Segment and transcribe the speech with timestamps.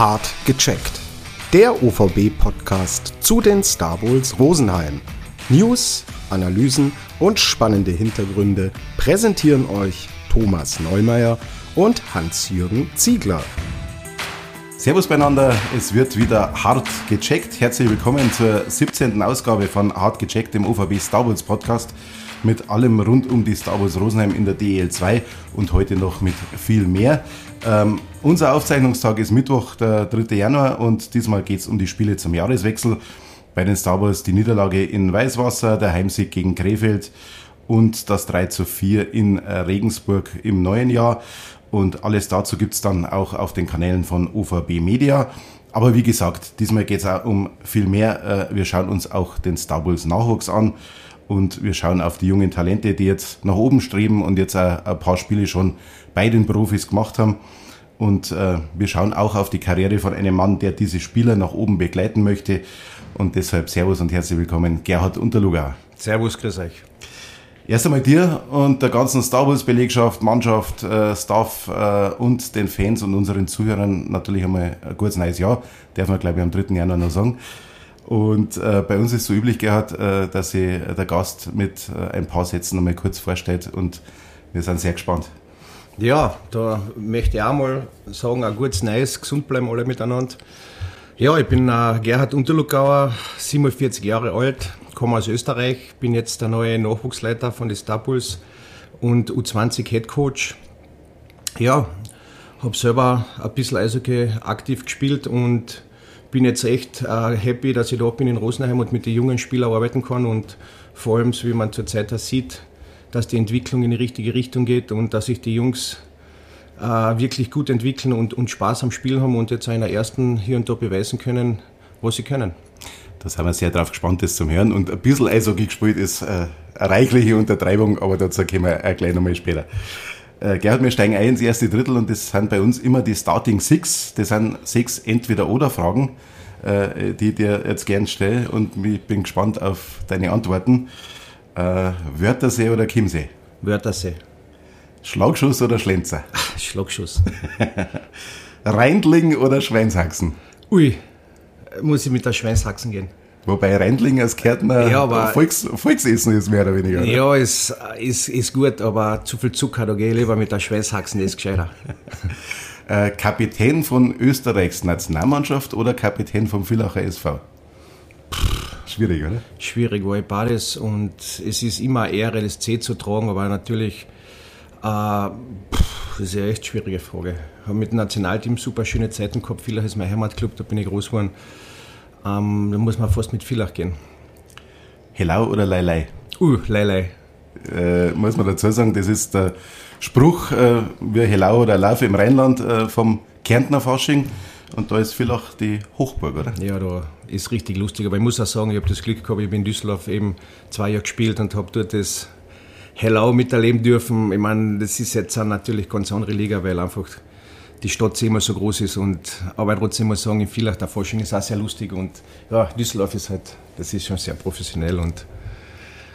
[0.00, 0.98] Hart gecheckt.
[1.52, 5.02] Der OVB-Podcast zu den Star Bulls Rosenheim.
[5.50, 11.36] News, Analysen und spannende Hintergründe präsentieren euch Thomas Neumeier
[11.74, 13.42] und Hans-Jürgen Ziegler.
[14.78, 17.60] Servus beieinander, es wird wieder hart gecheckt.
[17.60, 19.20] Herzlich willkommen zur 17.
[19.20, 21.92] Ausgabe von Hart gecheckt, dem OVB Star Wars Podcast
[22.44, 25.22] mit allem rund um die Star Wars Rosenheim in der DEL2
[25.54, 27.24] und heute noch mit viel mehr.
[27.66, 30.34] Ähm, unser Aufzeichnungstag ist Mittwoch, der 3.
[30.34, 32.96] Januar und diesmal geht es um die Spiele zum Jahreswechsel.
[33.54, 37.10] Bei den Star Wars die Niederlage in Weißwasser, der Heimsieg gegen Krefeld
[37.66, 41.22] und das 3 zu 4 in äh, Regensburg im neuen Jahr.
[41.70, 45.28] Und alles dazu gibt's dann auch auf den Kanälen von OVB Media.
[45.72, 48.48] Aber wie gesagt, diesmal geht's auch um viel mehr.
[48.50, 50.74] Äh, wir schauen uns auch den Star Wars Nachwuchs an
[51.30, 54.84] und wir schauen auf die jungen Talente, die jetzt nach oben streben und jetzt auch
[54.84, 55.74] ein paar Spiele schon
[56.12, 57.36] bei den Profis gemacht haben.
[57.98, 61.52] Und äh, wir schauen auch auf die Karriere von einem Mann, der diese Spieler nach
[61.52, 62.62] oben begleiten möchte.
[63.14, 65.72] Und deshalb Servus und herzlich willkommen, Gerhard Unterlugau.
[65.94, 66.82] Servus, grüß euch.
[67.68, 72.66] Erst einmal dir und der ganzen Star Wars Belegschaft, Mannschaft, äh, Staff äh, und den
[72.66, 75.62] Fans und unseren Zuhörern natürlich einmal ein gutes neues Jahr.
[75.94, 76.74] Darf man, glaube ich, am 3.
[76.74, 77.38] Januar noch sagen.
[78.10, 81.88] Und äh, bei uns ist so üblich gehabt, äh, dass sich äh, der Gast mit
[81.88, 84.02] äh, ein paar Sätzen nochmal kurz vorstellt und
[84.52, 85.28] wir sind sehr gespannt.
[85.96, 90.34] Ja, da möchte ich auch mal sagen, ein gutes Neues, gesund bleiben alle miteinander.
[91.18, 96.48] Ja, ich bin äh, Gerhard Unterlugauer, 47 Jahre alt, komme aus Österreich, bin jetzt der
[96.48, 98.40] neue Nachwuchsleiter von den Starpools
[99.00, 100.56] und U20 Head Coach.
[101.60, 101.86] Ja,
[102.60, 105.84] habe selber ein bisschen Eishockey aktiv gespielt und
[106.30, 109.38] bin jetzt echt äh, happy, dass ich da bin in Rosenheim und mit den jungen
[109.38, 110.56] Spielern arbeiten kann und
[110.94, 112.62] vor allem, wie man zurzeit sieht,
[113.10, 115.98] dass die Entwicklung in die richtige Richtung geht und dass sich die Jungs
[116.80, 120.36] äh, wirklich gut entwickeln und, und Spaß am Spiel haben und jetzt in der ersten
[120.36, 121.60] hier und da beweisen können,
[122.00, 122.52] was sie können.
[123.18, 124.72] Da sind wir sehr drauf gespannt, das zu hören.
[124.72, 129.14] Und ein bisschen Eishockey gespielt ist äh, eine reichliche Untertreibung, aber dazu kommen wir gleich
[129.14, 129.66] nochmal später.
[130.40, 133.14] Äh, Gerhard, wir steigen ein ins erste Drittel und das sind bei uns immer die
[133.14, 134.14] Starting Six.
[134.14, 136.16] Das sind sechs Entweder-Oder-Fragen,
[136.62, 140.88] äh, die ich dir jetzt gern stelle und ich bin gespannt auf deine Antworten.
[141.54, 143.28] Äh, Wörthersee oder Chiemsee?
[143.60, 144.14] Wörthersee.
[145.02, 146.24] Schlagschuss oder Schlenzer?
[146.32, 147.22] Ach, Schlagschuss.
[148.64, 150.34] Reindling oder Schweinshaxen?
[150.70, 150.96] Ui,
[151.82, 153.08] muss ich mit der Schweinshaxen gehen.
[153.46, 156.98] Wobei Reindling als Kärtner Ja, aber- Volks, Volksessen ist, mehr oder weniger.
[157.00, 157.06] oder?
[157.10, 160.60] Ja, ist, ist, ist gut, aber zu viel Zucker, da gehe ich lieber mit der
[160.60, 161.70] Schweinshaxen, das ist gescheiter.
[162.88, 167.38] Äh, Kapitän von Österreichs Nationalmannschaft oder Kapitän vom Villacher SV?
[168.86, 169.42] Schwierig, oder?
[169.60, 174.08] schwierig war ich beides und es ist immer Ehre, das C zu tragen, aber natürlich,
[174.82, 174.86] äh,
[175.72, 177.36] pff, das ist eine echt schwierige Frage.
[177.62, 179.60] Ich habe mit dem Nationalteam super schöne Zeiten gehabt.
[179.60, 181.30] Villach ist mein Heimatclub, da bin ich groß geworden.
[182.24, 183.94] Ähm, da muss man fast mit Villach gehen.
[185.12, 186.08] Hellau oder Leilei?
[186.40, 187.10] Uh, Leilei.
[187.74, 189.54] Äh, muss man dazu sagen, das ist der
[189.98, 194.26] Spruch, äh, wie Hellau oder Lauf im Rheinland äh, vom Kärntner Fasching.
[194.76, 196.54] Und da ist Villach die Hochburg, oder?
[196.62, 198.06] Ja, da ist richtig lustig.
[198.06, 200.36] Aber ich muss auch sagen, ich habe das Glück gehabt, ich habe in Düsseldorf eben
[200.70, 202.28] zwei Jahre gespielt und habe dort das
[202.94, 204.30] Hellau miterleben dürfen.
[204.32, 207.08] Ich meine, das ist jetzt natürlich ganz andere Liga, weil einfach
[207.82, 208.96] die Stadt immer so groß ist.
[208.96, 211.92] Und, aber trotzdem muss ich sagen, in Villach, der Forschung ist auch sehr lustig.
[211.92, 212.10] Und
[212.50, 215.26] ja, Düsseldorf ist halt, das ist schon sehr professionell und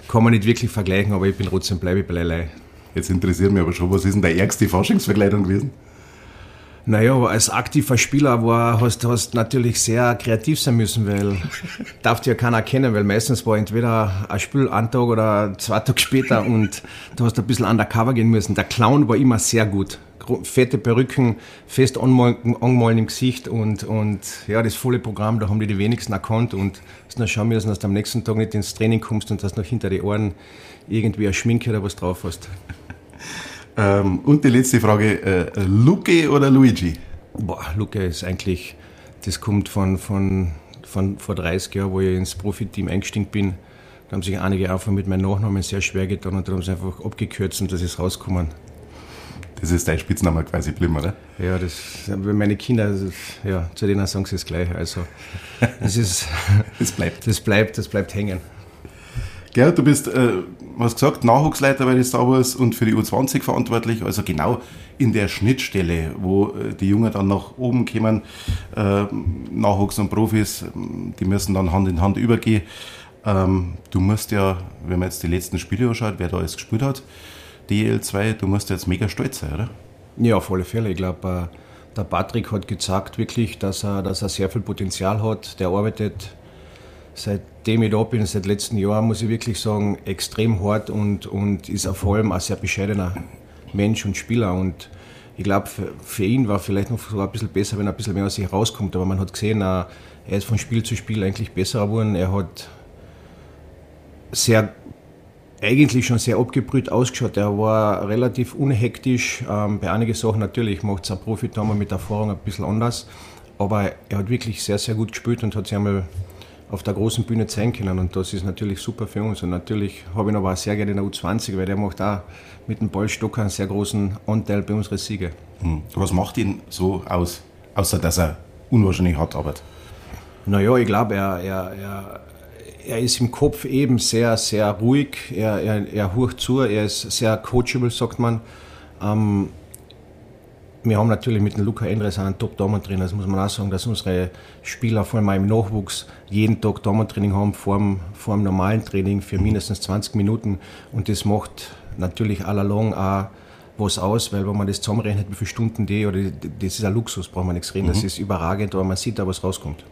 [0.08, 2.50] kann man nicht wirklich vergleichen, aber ich bin trotzdem bleibe ich bei Leilei.
[2.94, 5.72] Jetzt interessiert mich aber schon, was ist denn der ärgste Faschingsverkleidung gewesen?
[6.88, 11.36] Naja, als aktiver Spieler war, hast du natürlich sehr kreativ sein müssen, weil
[12.04, 15.80] darf dir ja keiner kennen, weil meistens war entweder ein Spiel einen Tag oder zwei
[15.80, 16.84] Tage später und
[17.16, 18.54] du hast ein bisschen undercover gehen müssen.
[18.54, 19.98] Der Clown war immer sehr gut.
[20.44, 21.38] Fette Perücken,
[21.68, 25.78] fest anmalen, angemalt im Gesicht und, und ja, das volle Programm, da haben die die
[25.78, 26.81] wenigsten erkannt und
[27.18, 29.63] dann schauen müssen, dass du am nächsten Tag nicht ins Training kommst und dass noch
[29.63, 30.33] hinter die Ohren
[30.88, 32.50] irgendwie eine Schminke oder was drauf hast.
[33.77, 36.94] Ähm, und die letzte Frage, äh, Luke oder Luigi?
[37.33, 38.75] Boah, Luca ist eigentlich,
[39.25, 40.51] das kommt von, von,
[40.83, 43.56] von vor 30 Jahren, wo ich ins Profiteam eingestiegen bin.
[44.07, 46.72] Da haben sich einige einfach mit meinem Nachnamen sehr schwer getan und da haben sie
[46.72, 48.48] einfach abgekürzt und das ist rausgekommen.
[49.62, 51.13] Das ist dein Spitzname quasi geblieben, oder?
[51.40, 53.13] Ja, das, meine Kinder, das,
[53.44, 54.74] ja, zu denen sagen sie das gleich.
[54.75, 55.06] Also,
[55.80, 56.28] das ist,
[56.80, 57.25] Das bleibt.
[57.25, 58.40] das bleibt, das bleibt hängen.
[59.54, 60.44] Gerhard, du bist, äh,
[60.78, 64.62] hast gesagt, Nachwuchsleiter bei den Star Wars und für die U20 verantwortlich, also genau
[64.98, 68.22] in der Schnittstelle, wo äh, die Jungen dann nach oben kommen,
[68.75, 69.06] äh,
[69.51, 72.63] Nachwuchs und Profis, die müssen dann Hand in Hand übergehen.
[73.25, 76.81] Ähm, du musst ja, wenn man jetzt die letzten Spiele anschaut, wer da alles gespielt
[76.81, 77.01] hat,
[77.69, 79.69] DL2, du musst jetzt mega stolz sein, oder?
[80.17, 80.89] Ja, auf alle Fälle.
[80.89, 81.50] Ich glaube,
[81.95, 85.59] der Patrick hat gezeigt wirklich, dass er, dass er sehr viel Potenzial hat.
[85.59, 86.35] Der arbeitet
[87.15, 91.69] seitdem ich da bin, seit letzten Jahr, muss ich wirklich sagen, extrem hart und, und
[91.69, 93.15] ist vor allem ein sehr bescheidener
[93.73, 94.53] Mensch und Spieler.
[94.53, 94.89] Und
[95.38, 95.67] ich glaube,
[96.03, 98.35] für, ihn war vielleicht noch sogar ein bisschen besser, wenn er ein bisschen mehr aus
[98.35, 98.95] sich rauskommt.
[98.95, 99.88] Aber man hat gesehen, er
[100.27, 102.15] ist von Spiel zu Spiel eigentlich besser geworden.
[102.15, 102.69] Er hat
[104.31, 104.73] sehr
[105.65, 107.38] eigentlich schon sehr abgebrüht ausgeschaut.
[107.38, 109.44] Er war relativ unhektisch.
[109.50, 113.07] Ähm, bei einigen Sachen natürlich macht es ein Profi damals mit Erfahrung ein bisschen anders.
[113.57, 116.03] Aber er hat wirklich sehr, sehr gut gespielt und hat sich einmal
[116.69, 118.00] auf der großen Bühne zeigen können.
[118.00, 119.44] Und das ist natürlich super für uns.
[119.44, 122.01] Und natürlich habe ich ihn aber auch sehr gerne in der U20, weil der macht
[122.01, 122.21] auch
[122.67, 125.31] mit dem Ballstocker einen sehr großen Anteil bei unseren Siegen.
[125.62, 125.81] Hm.
[125.95, 127.41] Was macht ihn so aus,
[127.75, 128.38] außer dass er
[128.69, 129.63] unwahrscheinlich hart arbeitet?
[130.45, 132.21] Naja, ich glaube, er, er, er
[132.88, 137.12] er ist im Kopf eben sehr, sehr ruhig, er, er, er hurcht zu, er ist
[137.12, 138.42] sehr coachable, sagt man.
[139.02, 139.50] Ähm,
[140.84, 143.00] wir haben natürlich mit dem Luca Endres einen Top-Damen drin.
[143.00, 144.30] Das muss man auch sagen, dass unsere
[144.62, 149.22] Spieler vor allem im Nachwuchs jeden Tag Damen-Training haben vor dem, vor dem normalen Training
[149.22, 150.60] für mindestens 20 Minuten.
[150.92, 153.26] Und das macht natürlich allalong auch
[153.78, 156.94] was aus, weil wenn man das zusammenrechnet, wie viele Stunden die, oder das ist ein
[156.94, 157.88] Luxus, braucht man nichts reden.
[157.88, 157.94] Mhm.
[157.94, 159.84] Das ist überragend, aber man sieht da, was rauskommt.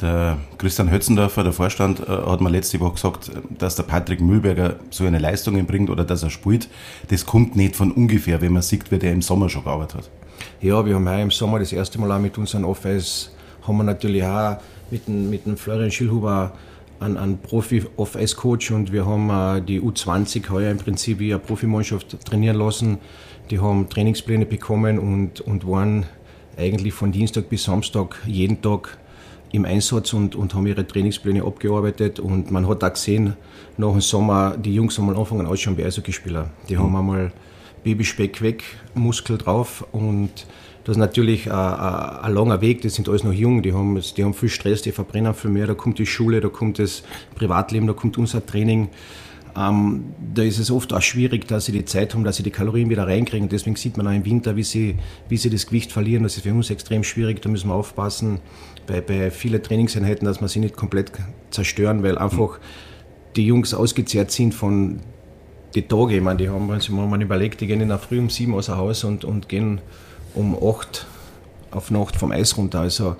[0.00, 4.76] Der Christian Hötzendorfer, der Vorstand, äh, hat mir letzte Woche gesagt, dass der Patrick Mühlberger
[4.90, 6.68] so eine Leistung bringt oder dass er spielt.
[7.08, 10.10] Das kommt nicht von ungefähr, wenn man sieht, wie der im Sommer schon gearbeitet hat.
[10.60, 13.30] Ja, wir haben ja im Sommer das erste Mal auch mit unseren Office,
[13.66, 14.58] haben wir natürlich auch
[14.90, 16.52] mit dem, mit dem Florian Schillhuber
[17.00, 22.24] einen, einen Profi-Off-Ice-Coach und wir haben äh, die U20 heuer im Prinzip wie eine Profimannschaft
[22.24, 22.98] trainieren lassen.
[23.50, 26.06] Die haben Trainingspläne bekommen und, und waren
[26.56, 28.98] eigentlich von Dienstag bis Samstag jeden Tag
[29.56, 32.20] im Einsatz und, und haben ihre Trainingspläne abgearbeitet.
[32.20, 33.36] Und man hat auch gesehen,
[33.76, 36.50] nach dem Sommer, die Jungs haben mal angefangen ausschauen wie Eishockeyspieler.
[36.68, 36.80] Die mhm.
[36.80, 37.32] haben einmal
[37.82, 38.64] Babyspeck weg,
[38.94, 40.46] Muskel drauf und
[40.82, 44.34] das ist natürlich ein, langer Weg, die sind alles noch jung, die haben, die haben
[44.34, 47.02] viel Stress, die verbrennen viel mehr, da kommt die Schule, da kommt das
[47.34, 48.88] Privatleben, da kommt unser Training.
[49.56, 52.50] Ähm, da ist es oft auch schwierig, dass sie die Zeit haben, dass sie die
[52.50, 53.48] Kalorien wieder reinkriegen.
[53.48, 54.96] Deswegen sieht man auch im Winter, wie sie,
[55.28, 56.24] wie sie das Gewicht verlieren.
[56.24, 58.40] Das ist für uns extrem schwierig, da müssen wir aufpassen
[58.86, 61.12] bei, bei vielen Trainingseinheiten, dass wir sie nicht komplett
[61.50, 62.58] zerstören, weil einfach
[63.36, 65.00] die Jungs ausgezehrt sind von
[65.74, 66.10] den Tagen.
[66.10, 68.66] Ich meine, die haben, also man überlegt, die gehen in der Früh um sieben aus
[68.66, 69.80] dem Haus und, und gehen
[70.34, 71.06] um acht
[71.70, 72.80] auf Nacht vom Eis runter.
[72.80, 73.16] Also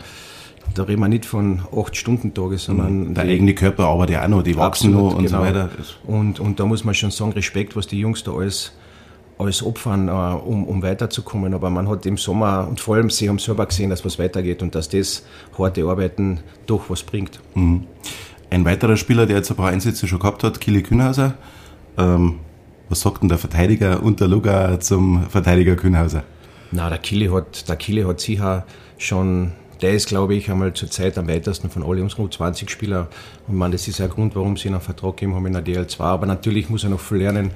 [0.74, 4.28] da reden wir nicht von acht Stunden Tage, sondern der eigene Körper arbeitet ja auch
[4.28, 5.38] noch, die wachsen noch und genau.
[5.38, 5.70] so weiter.
[6.06, 8.72] Und, und da muss man schon sagen, Respekt, was die Jungs da alles
[9.38, 11.55] alles opfern, äh, um, um weiterzukommen.
[11.55, 14.62] Aber man hat im Sommer und vor allem sie haben selber gesehen, dass was weitergeht
[14.62, 15.25] und dass das
[15.59, 17.41] harte Arbeiten doch was bringt.
[17.55, 17.87] Mhm.
[18.50, 21.35] Ein weiterer Spieler, der jetzt ein paar Einsätze schon gehabt hat, Kili Kühnhauser.
[21.99, 22.37] Ähm,
[22.88, 26.23] was sagt denn der Verteidiger und der Luga zum Verteidiger Kühnhauser?
[26.71, 28.65] Na, der Kili hat, der Kili hat sicher
[28.99, 29.53] schon
[29.83, 33.09] der ist, glaube ich, einmal zur Zeit am weitesten von allen unseren 20 Spieler.
[33.47, 35.65] Und man, das ist ja ein Grund, warum sie einen Vertrag gegeben haben in der
[35.65, 36.00] DL2.
[36.00, 37.50] Aber natürlich muss er noch viel lernen.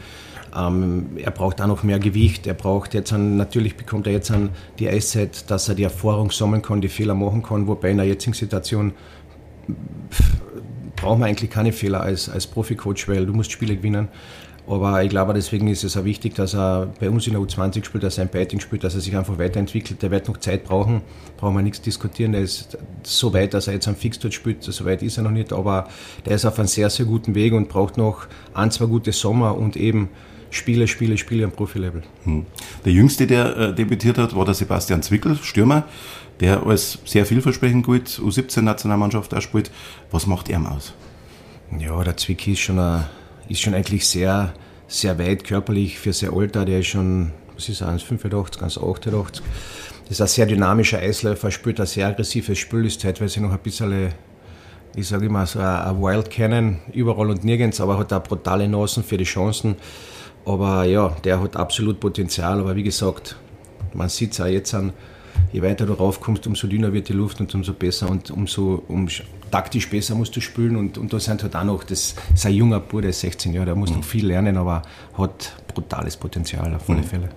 [0.57, 2.47] Ähm, er braucht auch noch mehr Gewicht.
[2.47, 6.31] Er braucht jetzt an, natürlich bekommt er jetzt an die Eiszeit, dass er die Erfahrung
[6.31, 7.67] sammeln kann, die Fehler machen kann.
[7.67, 8.93] Wobei in der jetzigen Situation
[10.97, 14.09] braucht man eigentlich keine Fehler als, als Profi-Coach, weil du musst Spiele gewinnen.
[14.67, 17.85] Aber ich glaube, deswegen ist es auch wichtig, dass er bei uns in der U20
[17.85, 20.01] spielt, dass er ein Beiting spielt, dass er sich einfach weiterentwickelt.
[20.01, 21.01] Der wird noch Zeit brauchen,
[21.39, 22.33] brauchen wir nichts diskutieren.
[22.33, 25.33] Der ist so weit, dass er jetzt am Fixtod spielt, so weit ist er noch
[25.33, 25.89] nicht, aber
[26.25, 29.57] der ist auf einem sehr, sehr guten Weg und braucht noch ein, zwei gute Sommer
[29.57, 30.11] und eben
[30.51, 32.03] Spiele, Spiele, Spiele am Profilevel.
[32.25, 32.47] Hm.
[32.85, 35.85] Der jüngste, der äh, debütiert hat, war der Sebastian Zwickel, Stürmer,
[36.41, 39.71] der als sehr vielversprechend gut U17-Nationalmannschaft auch spielt.
[40.11, 40.95] Was macht er aus?
[41.79, 43.07] Ja, der Zwickel ist schon, ein,
[43.49, 44.53] ist schon eigentlich sehr,
[44.89, 46.65] sehr weit körperlich für sehr Alter.
[46.65, 49.43] Der ist schon, was ist er, 1,85, 1,88.
[50.03, 53.61] Das ist ein sehr dynamischer Eisläufer, spielt ein sehr aggressives Spiel, ist teilweise noch ein
[53.61, 54.13] bisschen
[54.97, 59.05] ich sage immer so ein Wild Cannon, überall und nirgends, aber hat auch brutale Nasen
[59.05, 59.77] für die Chancen.
[60.51, 62.59] Aber ja, der hat absolut Potenzial.
[62.61, 63.37] Aber wie gesagt,
[63.95, 64.93] man sieht es auch jetzt an,
[65.53, 69.09] je weiter du raufkommst, umso dünner wird die Luft und umso besser und umso um,
[69.51, 70.77] taktisch besser musst du spielen.
[70.77, 73.53] Und, und da sind halt auch noch, das ist ein junger Bruder, der ist 16
[73.53, 73.99] Jahre, der muss mhm.
[73.99, 74.83] noch viel lernen, aber
[75.17, 77.05] hat brutales Potenzial auf alle mhm.
[77.05, 77.29] Fälle.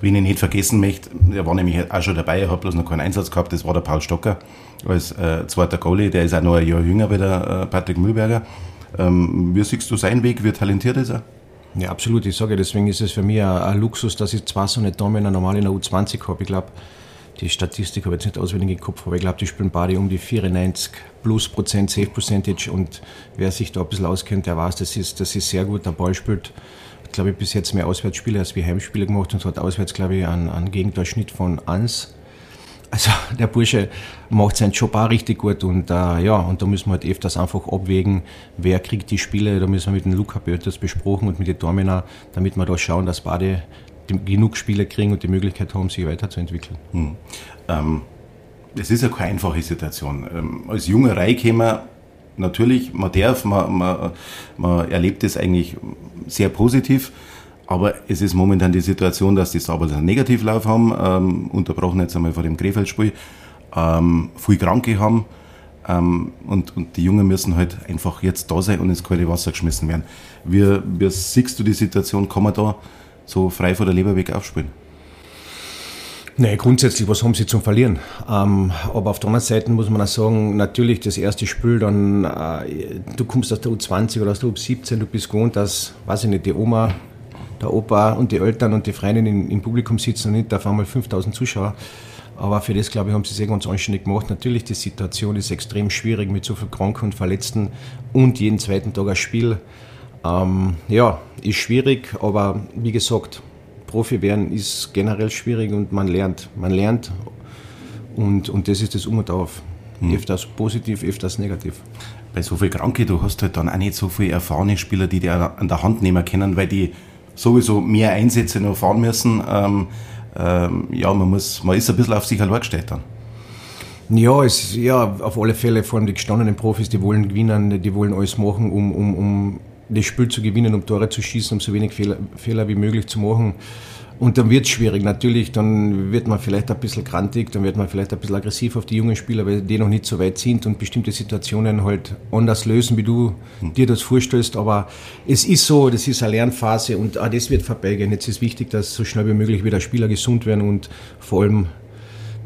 [0.00, 2.88] Wen ich nicht vergessen möchte, der war nämlich auch schon dabei, er hat bloß noch
[2.88, 4.38] keinen Einsatz gehabt, das war der Paul Stocker
[4.86, 7.98] als äh, zweiter Goalie, der ist auch noch ein Jahr jünger wie der äh, Patrick
[7.98, 8.42] Mühlberger.
[8.96, 11.24] Ähm, wie siehst du seinen Weg, wie talentiert ist er?
[11.74, 12.26] Ja, absolut.
[12.26, 15.18] Ich sage, deswegen ist es für mich ein, Luxus, dass ich zwar so eine Dame
[15.18, 16.42] in der U20 habe.
[16.42, 16.68] Ich glaube,
[17.40, 19.96] die Statistik habe ich jetzt nicht auswendig im Kopf, aber ich glaube, die spielen beide
[19.98, 23.00] um die 94 plus Prozent Safe Percentage und
[23.36, 25.86] wer sich da ein bisschen auskennt, der weiß, das ist, das ist sehr gut.
[25.86, 26.52] Der Ball spielt,
[27.12, 30.26] glaube ich, bis jetzt mehr Auswärtsspiele als wie Heimspiele gemacht und hat auswärts, glaube ich,
[30.26, 32.14] einen, einen Gegentorschnitt von 1
[32.90, 33.88] also der Bursche
[34.30, 37.36] macht seinen Job auch richtig gut und äh, ja, und da müssen wir halt öfters
[37.36, 38.22] einfach abwägen,
[38.56, 39.60] wer kriegt die Spiele.
[39.60, 42.78] Da müssen wir mit dem Luca Bötters besprochen und mit den Dormina, damit wir da
[42.78, 43.62] schauen, dass beide
[44.24, 46.78] genug Spiele kriegen und die Möglichkeit haben, sich weiterzuentwickeln.
[46.92, 47.16] Hm.
[47.68, 48.02] Ähm,
[48.74, 50.26] es ist ja keine einfache Situation.
[50.34, 51.84] Ähm, als junger Reikämer
[52.36, 54.12] natürlich, man darf, man, man,
[54.56, 55.76] man erlebt es eigentlich
[56.26, 57.12] sehr positiv.
[57.68, 62.16] Aber es ist momentan die Situation, dass die Sabers einen Negativlauf haben, ähm, unterbrochen jetzt
[62.16, 63.12] einmal vor dem Krefeld-Spiel,
[63.76, 65.26] ähm, viel Kranke haben
[65.86, 69.50] ähm, und, und die Jungen müssen halt einfach jetzt da sein und ins kalte Wasser
[69.50, 70.04] geschmissen werden.
[70.44, 72.26] Wie, wie siehst du die Situation?
[72.26, 72.74] Kann man da
[73.26, 74.68] so frei vor der Leber weg aufspielen?
[76.38, 77.98] Nein, grundsätzlich, was haben sie zum Verlieren?
[78.26, 82.24] Ähm, aber auf der anderen Seite muss man auch sagen, natürlich das erste Spiel, dann
[82.24, 86.24] äh, du kommst aus der U20 oder aus der U17, du bist gewohnt, dass, weiß
[86.24, 86.94] ich nicht, die Oma
[87.60, 90.86] der Opa und die Eltern und die Freundinnen im Publikum sitzen und nicht auf einmal
[90.86, 91.74] 5000 Zuschauer.
[92.36, 94.30] Aber für das, glaube ich, haben sie sehr ganz anständig gemacht.
[94.30, 97.70] Natürlich, die Situation ist extrem schwierig mit so vielen Kranken und Verletzten
[98.12, 99.58] und jeden zweiten Tag ein Spiel.
[100.24, 103.42] Ähm, ja, ist schwierig, aber wie gesagt,
[103.88, 106.48] Profi werden ist generell schwierig und man lernt.
[106.54, 107.10] Man lernt
[108.14, 109.62] und, und das ist das Um und Auf.
[110.00, 110.14] Hm.
[110.14, 111.80] Öfters positiv, öfters negativ.
[112.32, 115.18] Bei so viel Kranke, du hast halt dann auch nicht so viele erfahrene Spieler, die
[115.18, 116.92] dir an der Hand nehmen können, weil die
[117.38, 119.42] sowieso mehr Einsätze noch fahren müssen.
[119.48, 119.86] Ähm,
[120.36, 123.00] ähm, ja, man, muss, man ist ein bisschen auf sich allein gestellt dann.
[124.10, 127.94] Ja, es, ja, auf alle Fälle, vor allem die gestandenen Profis, die wollen gewinnen, die
[127.94, 131.60] wollen alles machen, um, um, um das Spiel zu gewinnen, um Tore zu schießen, um
[131.60, 133.54] so wenig Fehler, Fehler wie möglich zu machen.
[134.18, 135.04] Und dann wird es schwierig.
[135.04, 138.76] Natürlich, dann wird man vielleicht ein bisschen grantig, dann wird man vielleicht ein bisschen aggressiv
[138.76, 142.16] auf die jungen Spieler, weil die noch nicht so weit sind und bestimmte Situationen halt
[142.32, 143.74] anders lösen, wie du hm.
[143.74, 144.56] dir das vorstellst.
[144.56, 144.88] Aber
[145.26, 148.10] es ist so, das ist eine Lernphase und auch das wird vorbeigehen.
[148.10, 151.66] Jetzt ist wichtig, dass so schnell wie möglich wieder Spieler gesund werden und vor allem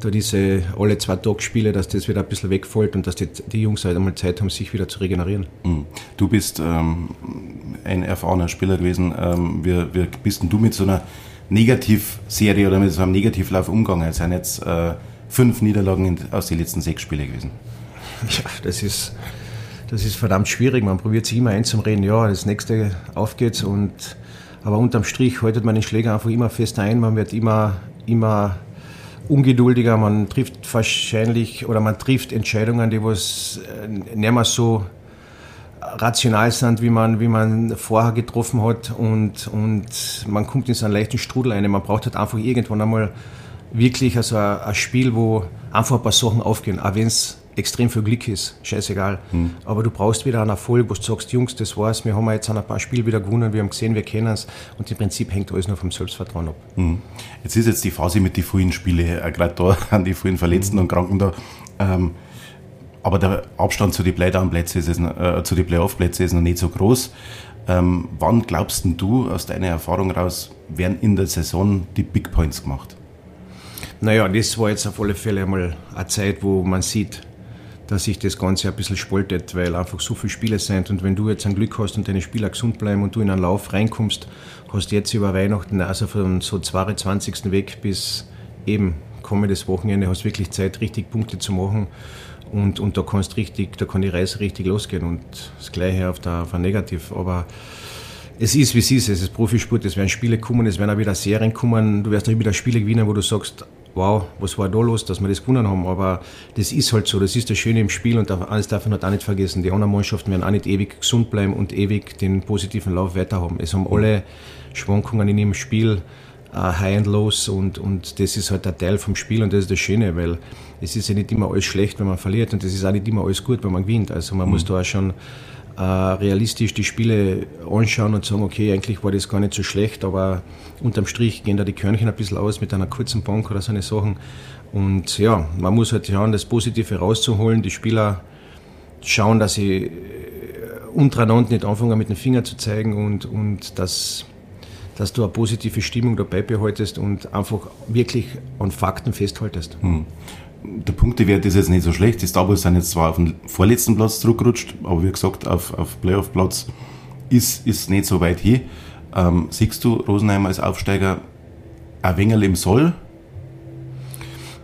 [0.01, 3.29] da diese alle zwei Tage Spiele, dass das wieder ein bisschen wegfällt und dass die,
[3.51, 5.47] die Jungs halt einmal Zeit haben, sich wieder zu regenerieren.
[5.65, 5.87] Hm.
[6.17, 7.11] Du bist ähm,
[7.85, 9.15] ein erfahrener Spieler gewesen.
[9.19, 11.03] Ähm, wie, wie bist denn du mit so einer
[11.53, 14.09] Negativserie oder mit so einem Negativlauf umgegangen?
[14.09, 14.95] Es sind jetzt äh,
[15.29, 17.51] fünf Niederlagen aus den letzten sechs Spielen gewesen.
[18.29, 19.15] Ja, das ist,
[19.91, 20.85] das ist verdammt schwierig.
[20.85, 23.63] Man probiert sich immer einzureden, ja, das nächste auf geht's.
[23.63, 24.17] Und,
[24.65, 27.01] aber unterm Strich haltet man den Schläger einfach immer fest ein.
[27.01, 28.57] Man wird immer, immer
[29.29, 29.97] ungeduldiger.
[29.97, 34.87] Man trifft wahrscheinlich oder man trifft Entscheidungen, die was äh, nicht mehr so
[35.99, 40.87] rational sind, wie man, wie man vorher getroffen hat und, und man kommt in so
[40.87, 41.69] einen leichten Strudel rein.
[41.71, 43.13] Man braucht halt einfach irgendwann einmal
[43.73, 47.91] wirklich also ein, ein Spiel, wo einfach ein paar Sachen aufgehen, auch wenn es extrem
[47.91, 49.19] viel Glück ist, scheißegal.
[49.31, 49.51] Mhm.
[49.65, 52.49] Aber du brauchst wieder einen Erfolg, wo du sagst, Jungs, das war's, wir haben jetzt
[52.49, 54.47] ein paar Spiele wieder gewonnen, wir haben gesehen, wir kennen es
[54.79, 56.57] und im Prinzip hängt alles nur vom Selbstvertrauen ab.
[56.77, 57.03] Mhm.
[57.43, 60.39] Jetzt ist jetzt die Phase mit den vielen Spielen, äh, gerade da an die vielen
[60.39, 60.83] Verletzten mhm.
[60.83, 61.33] und Kranken da.
[61.79, 62.13] Ähm,
[63.03, 67.13] aber der Abstand zu den Playdown-Plätzen äh, zu den Playoff-Plätzen ist noch nicht so groß.
[67.69, 72.63] Ähm, wann glaubst du aus deiner Erfahrung raus, werden in der Saison die Big Points
[72.63, 72.97] gemacht?
[74.01, 77.21] Naja, das war jetzt auf alle Fälle einmal eine Zeit, wo man sieht,
[77.87, 81.15] dass sich das Ganze ein bisschen spaltet, weil einfach so viele Spiele sind und wenn
[81.15, 83.73] du jetzt ein Glück hast und deine Spieler gesund bleiben und du in einen Lauf
[83.73, 84.27] reinkommst,
[84.73, 87.51] hast jetzt über Weihnachten, also von so 22.
[87.53, 88.29] weg bis
[88.67, 91.87] eben kommendes Wochenende, hast wirklich Zeit, richtig Punkte zu machen
[92.53, 95.21] und, und da kannst richtig, da kann die Reise richtig losgehen und
[95.59, 97.13] das Gleiche auf der, auf der Negativ.
[97.13, 97.47] Aber
[98.39, 99.09] es ist, wie es ist.
[99.09, 102.03] Es ist Profisport, es werden Spiele kommen, es werden auch wieder Serien kommen.
[102.03, 105.21] Du wirst auch wieder Spiele gewinnen, wo du sagst, wow, was war da los, dass
[105.21, 105.87] wir das gewonnen haben.
[105.87, 106.21] Aber
[106.55, 109.05] das ist halt so, das ist das Schöne im Spiel und eines darf man halt
[109.05, 109.63] auch nicht vergessen.
[109.63, 113.41] Die anderen Mannschaften werden auch nicht ewig gesund bleiben und ewig den positiven Lauf weiter
[113.41, 113.59] haben.
[113.61, 114.25] Es haben alle
[114.73, 116.03] Schwankungen in ihrem Spiel
[116.53, 119.61] äh, High and Lows und, und das ist halt ein Teil vom Spiel und das
[119.61, 120.39] ist das Schöne, weil
[120.81, 123.09] es ist ja nicht immer alles schlecht, wenn man verliert und es ist auch nicht
[123.09, 124.11] immer alles gut, wenn man gewinnt.
[124.11, 124.53] Also man mhm.
[124.53, 125.15] muss da auch schon
[125.77, 130.05] äh, realistisch die Spiele anschauen und sagen, okay, eigentlich war das gar nicht so schlecht,
[130.05, 130.43] aber
[130.83, 133.73] unterm Strich gehen da die Körnchen ein bisschen aus mit einer kurzen Bank oder so
[133.73, 134.17] eine Sachen.
[134.73, 138.23] Und ja, man muss halt schauen, das Positive rauszuholen, die Spieler
[139.01, 139.91] schauen, dass sie äh,
[140.95, 144.27] untereinander nicht anfangen mit dem Finger zu zeigen und, und dass
[144.97, 148.27] dass du eine positive Stimmung dabei behaltest und einfach wirklich
[148.59, 149.77] an Fakten festhaltest.
[149.81, 150.07] Hm.
[150.65, 152.23] Der Punktewert ist jetzt nicht so schlecht.
[152.23, 155.77] Die Star Wars sind jetzt zwar auf den vorletzten Platz zurückgerutscht, aber wie gesagt, auf,
[155.77, 156.67] auf Playoff-Platz
[157.31, 158.63] ist, ist nicht so weit hin.
[159.15, 161.21] Ähm, siehst du Rosenheim als Aufsteiger
[162.03, 162.93] ein wenig im Soll?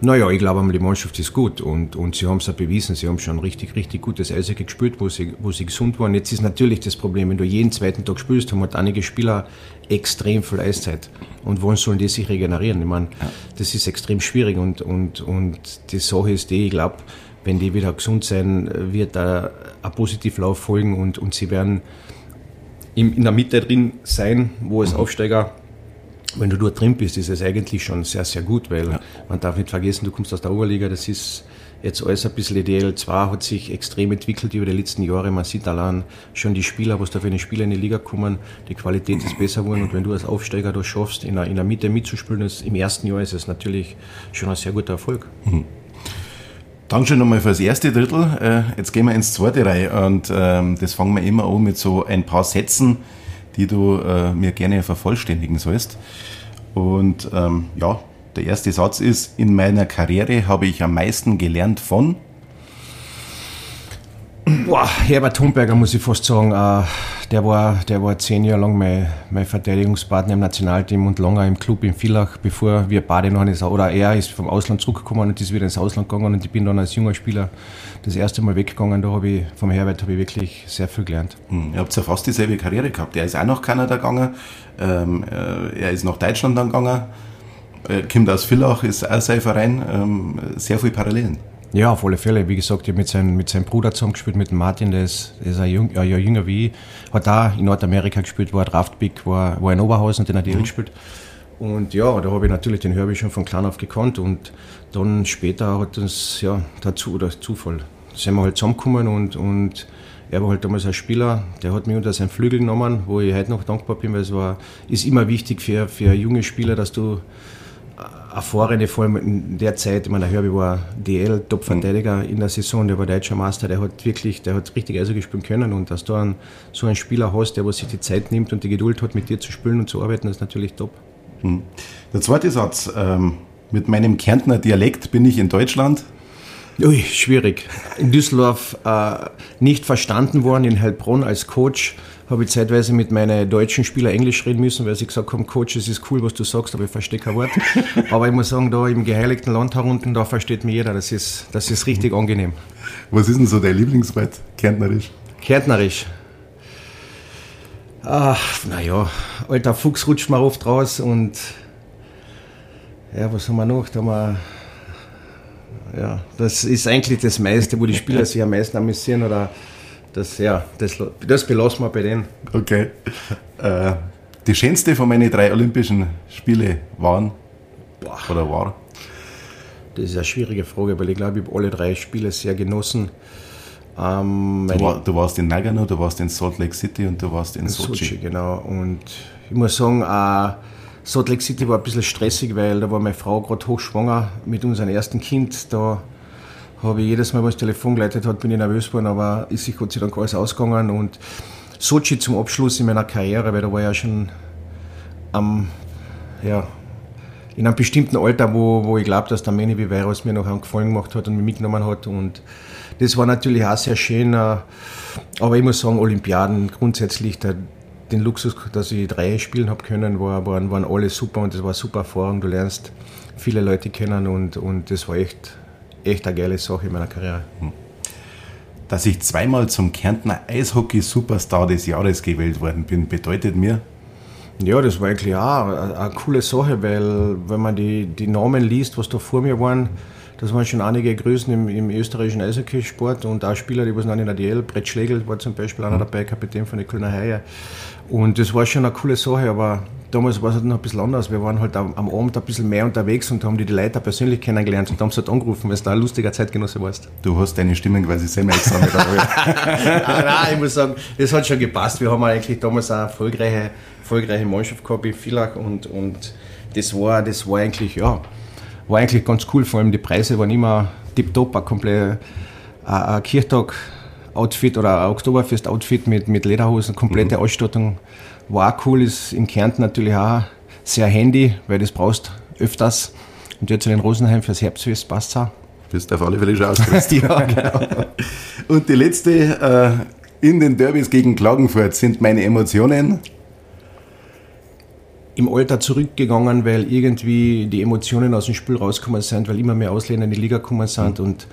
[0.00, 2.95] Naja, ich glaube, die Mannschaft ist gut und, und sie haben es auch bewiesen.
[2.95, 6.14] Sie haben schon richtig, richtig gutes Eishockey gespielt, wo sie, wo sie gesund waren.
[6.14, 9.49] Jetzt ist natürlich das Problem, wenn du jeden zweiten Tag spielst, haben halt einige Spieler
[9.88, 11.11] extrem viel Eiszeit.
[11.45, 12.81] Und wann sollen die sich regenerieren?
[12.81, 13.31] Ich meine, ja.
[13.57, 16.99] das ist extrem schwierig und, und, und die Sache ist die, ich glaube,
[17.43, 19.50] wenn die wieder gesund sein, wird da
[19.83, 21.83] ein Positivlauf folgen und, und sie werden
[22.95, 25.00] in der Mitte drin sein, wo es mhm.
[25.00, 25.55] Aufsteiger
[26.37, 29.01] wenn du dort drin bist, ist es eigentlich schon sehr, sehr gut, weil ja.
[29.29, 31.45] man darf nicht vergessen, du kommst aus der Oberliga, das ist
[31.83, 35.31] jetzt alles ein bisschen, die DL2 hat sich extrem entwickelt über die letzten Jahre.
[35.31, 36.05] Man sieht allein
[36.35, 39.39] schon die Spieler, was da für eine Spieler in die Liga kommen, die Qualität ist
[39.39, 42.43] besser geworden und wenn du als Aufsteiger da schaffst, in der, in der Mitte mitzuspielen,
[42.43, 43.97] ist, im ersten Jahr ist es natürlich
[44.33, 45.27] schon ein sehr guter Erfolg.
[45.45, 45.65] Mhm.
[46.89, 48.39] Dankeschön nochmal fürs erste Drittel.
[48.41, 51.77] Äh, jetzt gehen wir ins zweite Reihe und ähm, das fangen wir immer an mit
[51.77, 52.97] so ein paar Sätzen,
[53.59, 55.99] die du äh, mir gerne vervollständigen sollst.
[56.75, 57.99] Und ähm, ja,
[58.37, 62.17] der erste Satz ist, in meiner Karriere habe ich am meisten gelernt von...
[64.65, 66.83] Boah, Herbert Humberger muss ich fast sagen, äh,
[67.31, 71.59] der, war, der war zehn Jahre lang mein, mein Verteidigungspartner im Nationalteam und lange im
[71.59, 75.41] Club in Villach, bevor wir beide noch ins, oder er ist vom Ausland zurückgekommen und
[75.41, 77.50] ist wieder ins Ausland gegangen und ich bin dann als junger Spieler
[78.09, 79.03] das erste Mal weggegangen.
[79.03, 81.37] Da habe ich vom Herbert habe ich wirklich sehr viel gelernt.
[81.49, 83.17] Hm, ihr habt ja fast dieselbe Karriere gehabt.
[83.17, 84.35] Er ist auch nach Kanada gegangen,
[84.79, 87.03] ähm, äh, er ist nach Deutschland dann gegangen,
[87.88, 91.38] äh, kommt aus Villach, ist auch sein Verein, ähm, sehr viele Parallelen.
[91.73, 92.49] Ja, auf alle Fälle.
[92.49, 95.35] Wie gesagt, ich habe mit, sein, mit seinem Bruder zusammengespielt, mit dem Martin, der ist,
[95.45, 96.73] der ist ein, Jüng, ein Jahr jünger wie ich.
[97.12, 100.61] Hat da in Nordamerika gespielt, war Draftpick, war, war in Oberhausen, den hat er mhm.
[100.61, 100.91] gespielt.
[101.59, 104.53] Und ja, da habe ich natürlich den Herbie schon von klein auf gekannt und
[104.93, 107.81] dann später hat uns, ja, dazu, oder Zufall,
[108.19, 109.87] sind wir halt zusammengekommen und, und
[110.31, 113.35] er war halt damals ein Spieler, der hat mich unter seinen Flügel genommen, wo ich
[113.35, 114.59] heute noch dankbar bin, weil es war,
[114.89, 117.21] ist immer wichtig für, für junge Spieler, dass du
[118.35, 122.49] erfahrene, vor allem in der Zeit, ich meine, der Herbie war DL, Top-Verteidiger in der
[122.49, 125.91] Saison, der war deutscher Meister, der hat wirklich, der hat richtig Eishockey spielen können und
[125.91, 126.35] dass du einen,
[126.73, 129.41] so einen Spieler hast, der sich die Zeit nimmt und die Geduld hat, mit dir
[129.41, 130.90] zu spielen und zu arbeiten, ist natürlich top.
[131.40, 131.62] Hm.
[132.12, 133.38] Der zweite Satz, ähm,
[133.71, 136.05] mit meinem Kärntner Dialekt bin ich in Deutschland.
[136.81, 137.69] Ui, schwierig.
[137.99, 139.17] In Düsseldorf äh,
[139.59, 141.97] nicht verstanden worden, in Heilbronn als Coach
[142.31, 145.75] habe ich zeitweise mit meinen deutschen Spielern Englisch reden müssen, weil sie gesagt haben, Coach,
[145.75, 147.51] es ist cool, was du sagst, aber ich verstehe kein Wort.
[148.12, 151.47] aber ich muss sagen, da im geheiligten Land herunten, da versteht mir jeder, das ist,
[151.51, 152.53] das ist richtig angenehm.
[153.11, 155.11] Was ist denn so dein Lieblingswort, Kärntnerisch?
[155.41, 156.07] Kärntnerisch?
[158.05, 159.11] Ach, naja,
[159.49, 161.33] alter Fuchs rutscht mir oft raus und
[163.17, 163.88] ja, was haben wir noch?
[163.88, 164.37] Da haben wir
[165.96, 169.51] ja, das ist eigentlich das meiste, wo die Spieler sich am meisten amüsieren oder
[170.12, 170.96] das, ja, das,
[171.27, 172.24] das belassen wir bei denen.
[172.53, 172.88] Okay.
[173.59, 173.92] Äh,
[174.46, 177.33] die schönste von meinen drei Olympischen Spiele waren
[178.01, 178.18] Boah.
[178.31, 178.74] oder war?
[179.94, 183.11] Das ist eine schwierige Frage, weil ich glaube, ich habe alle drei Spiele sehr genossen.
[183.98, 187.33] Ähm, du, war, du, warst in Nagano, du warst in Salt Lake City und du
[187.33, 188.05] warst in, in Sochi.
[188.05, 188.16] Sochi.
[188.18, 188.59] Genau.
[188.59, 189.01] Und
[189.51, 190.55] ich muss sagen, äh,
[191.09, 194.62] Salt Lake City war ein bisschen stressig, weil da war meine Frau gerade hochschwanger mit
[194.66, 195.73] unserem ersten Kind.
[195.73, 196.03] Da
[196.83, 199.64] habe ich jedes Mal, wenn das Telefon geleitet hat, bin ich nervös geworden, aber ist
[199.64, 200.90] sich Gott sei Dank alles ausgegangen.
[200.90, 201.18] Und
[201.79, 204.29] Sochi zum Abschluss in meiner Karriere, weil da war ja schon
[205.33, 205.68] am,
[206.42, 206.66] ja,
[207.57, 210.61] in einem bestimmten Alter, wo, wo ich glaube, dass der Manny Viveros mir noch einen
[210.61, 212.07] Gefallen gemacht hat und mich mitgenommen hat.
[212.07, 212.42] Und
[212.99, 214.35] das war natürlich auch sehr schön.
[214.35, 214.57] Äh,
[215.40, 217.55] aber ich muss sagen, Olympiaden grundsätzlich, der,
[218.11, 221.61] den Luxus, dass ich drei spielen habe können, war, waren, waren alle super und das
[221.61, 222.40] war eine super Erfahrung.
[222.40, 222.92] Du lernst
[223.37, 225.59] viele Leute kennen und, und das war echt
[226.05, 227.42] echt eine geile Sache in meiner Karriere.
[227.61, 227.73] Hm.
[228.88, 233.81] Dass ich zweimal zum Kärntner Eishockey-Superstar des Jahres gewählt worden bin, bedeutet mir?
[234.62, 238.64] Ja, das war eigentlich auch eine, eine coole Sache, weil wenn man die, die Namen
[238.64, 239.90] liest, was da vor mir waren,
[240.38, 244.27] das waren schon einige Größen im, im österreichischen Eishockeysport und auch Spieler, die waren in
[244.27, 244.62] der DL.
[244.62, 246.01] Brett Schlegel war zum Beispiel einer hm.
[246.01, 247.42] dabei, Kapitän von der Kölner Haie.
[248.09, 251.01] Und das war schon eine coole Sache, aber damals war es halt noch ein bisschen
[251.01, 251.31] anders.
[251.31, 254.40] Wir waren halt am, Abend ein bisschen mehr unterwegs und haben die, die Leute persönlich
[254.40, 257.09] kennengelernt und haben sie halt angerufen, weil es da ein lustiger Zeitgenosse warst.
[257.23, 261.47] Du hast deine Stimmen quasi selber extra mit nein, nein, ich muss sagen, das hat
[261.47, 262.01] schon gepasst.
[262.01, 266.35] Wir haben eigentlich damals eine erfolgreiche, erfolgreiche Mannschaft gehabt in Villach und, und
[266.75, 268.21] das war, das war eigentlich, ja,
[268.88, 269.64] war eigentlich ganz cool.
[269.64, 272.18] Vor allem die Preise waren immer tipptopp, ein komplett
[272.85, 273.75] ein Kirchtag
[274.35, 277.43] Outfit oder Oktoberfest Outfit mit, mit Lederhosen, komplette mhm.
[277.43, 277.99] Ausstattung
[278.49, 280.43] war cool, ist in Kärnten natürlich auch
[280.85, 283.12] sehr handy, weil das brauchst öfters.
[283.61, 285.49] Und jetzt in Rosenheim fürs Herbstfest passt es auch.
[285.91, 287.23] Bist auf alle Fälle schon ausgerüstet.
[287.29, 288.05] ja, genau.
[288.69, 290.01] Und die letzte,
[290.43, 293.21] äh, in den Derbys gegen Klagenfurt sind meine Emotionen.
[295.35, 299.93] im Alter zurückgegangen, weil irgendwie die Emotionen aus dem Spiel rausgekommen sind, weil immer mehr
[299.93, 301.25] Ausländer in die Liga gekommen sind mhm.
[301.25, 301.47] und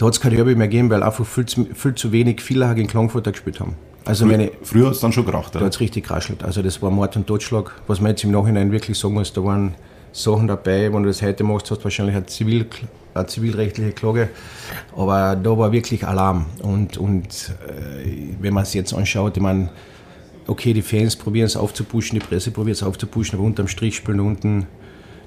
[0.00, 2.74] da hat es kein Derby mehr gegeben, weil einfach viel zu, viel zu wenig Villach
[2.74, 3.74] gegen Klangfurter gespielt haben.
[4.06, 6.42] Also Früher, meine, früher hat es dann schon geracht, Da hat es richtig geraschelt.
[6.42, 9.44] Also das war Mord und Totschlag, was man jetzt im Nachhinein wirklich sagen muss, da
[9.44, 9.74] waren
[10.12, 12.64] Sachen dabei, wenn du das heute machst, hast du wahrscheinlich eine, Zivil,
[13.12, 14.30] eine zivilrechtliche Klage.
[14.96, 16.46] Aber da war wirklich Alarm.
[16.62, 19.68] Und, und äh, wenn man es jetzt anschaut, ich meine,
[20.46, 24.20] okay, die Fans probieren es aufzupuschen, die Presse probiert es aufzupuschen, aber unterm Strich spielen
[24.20, 24.66] unten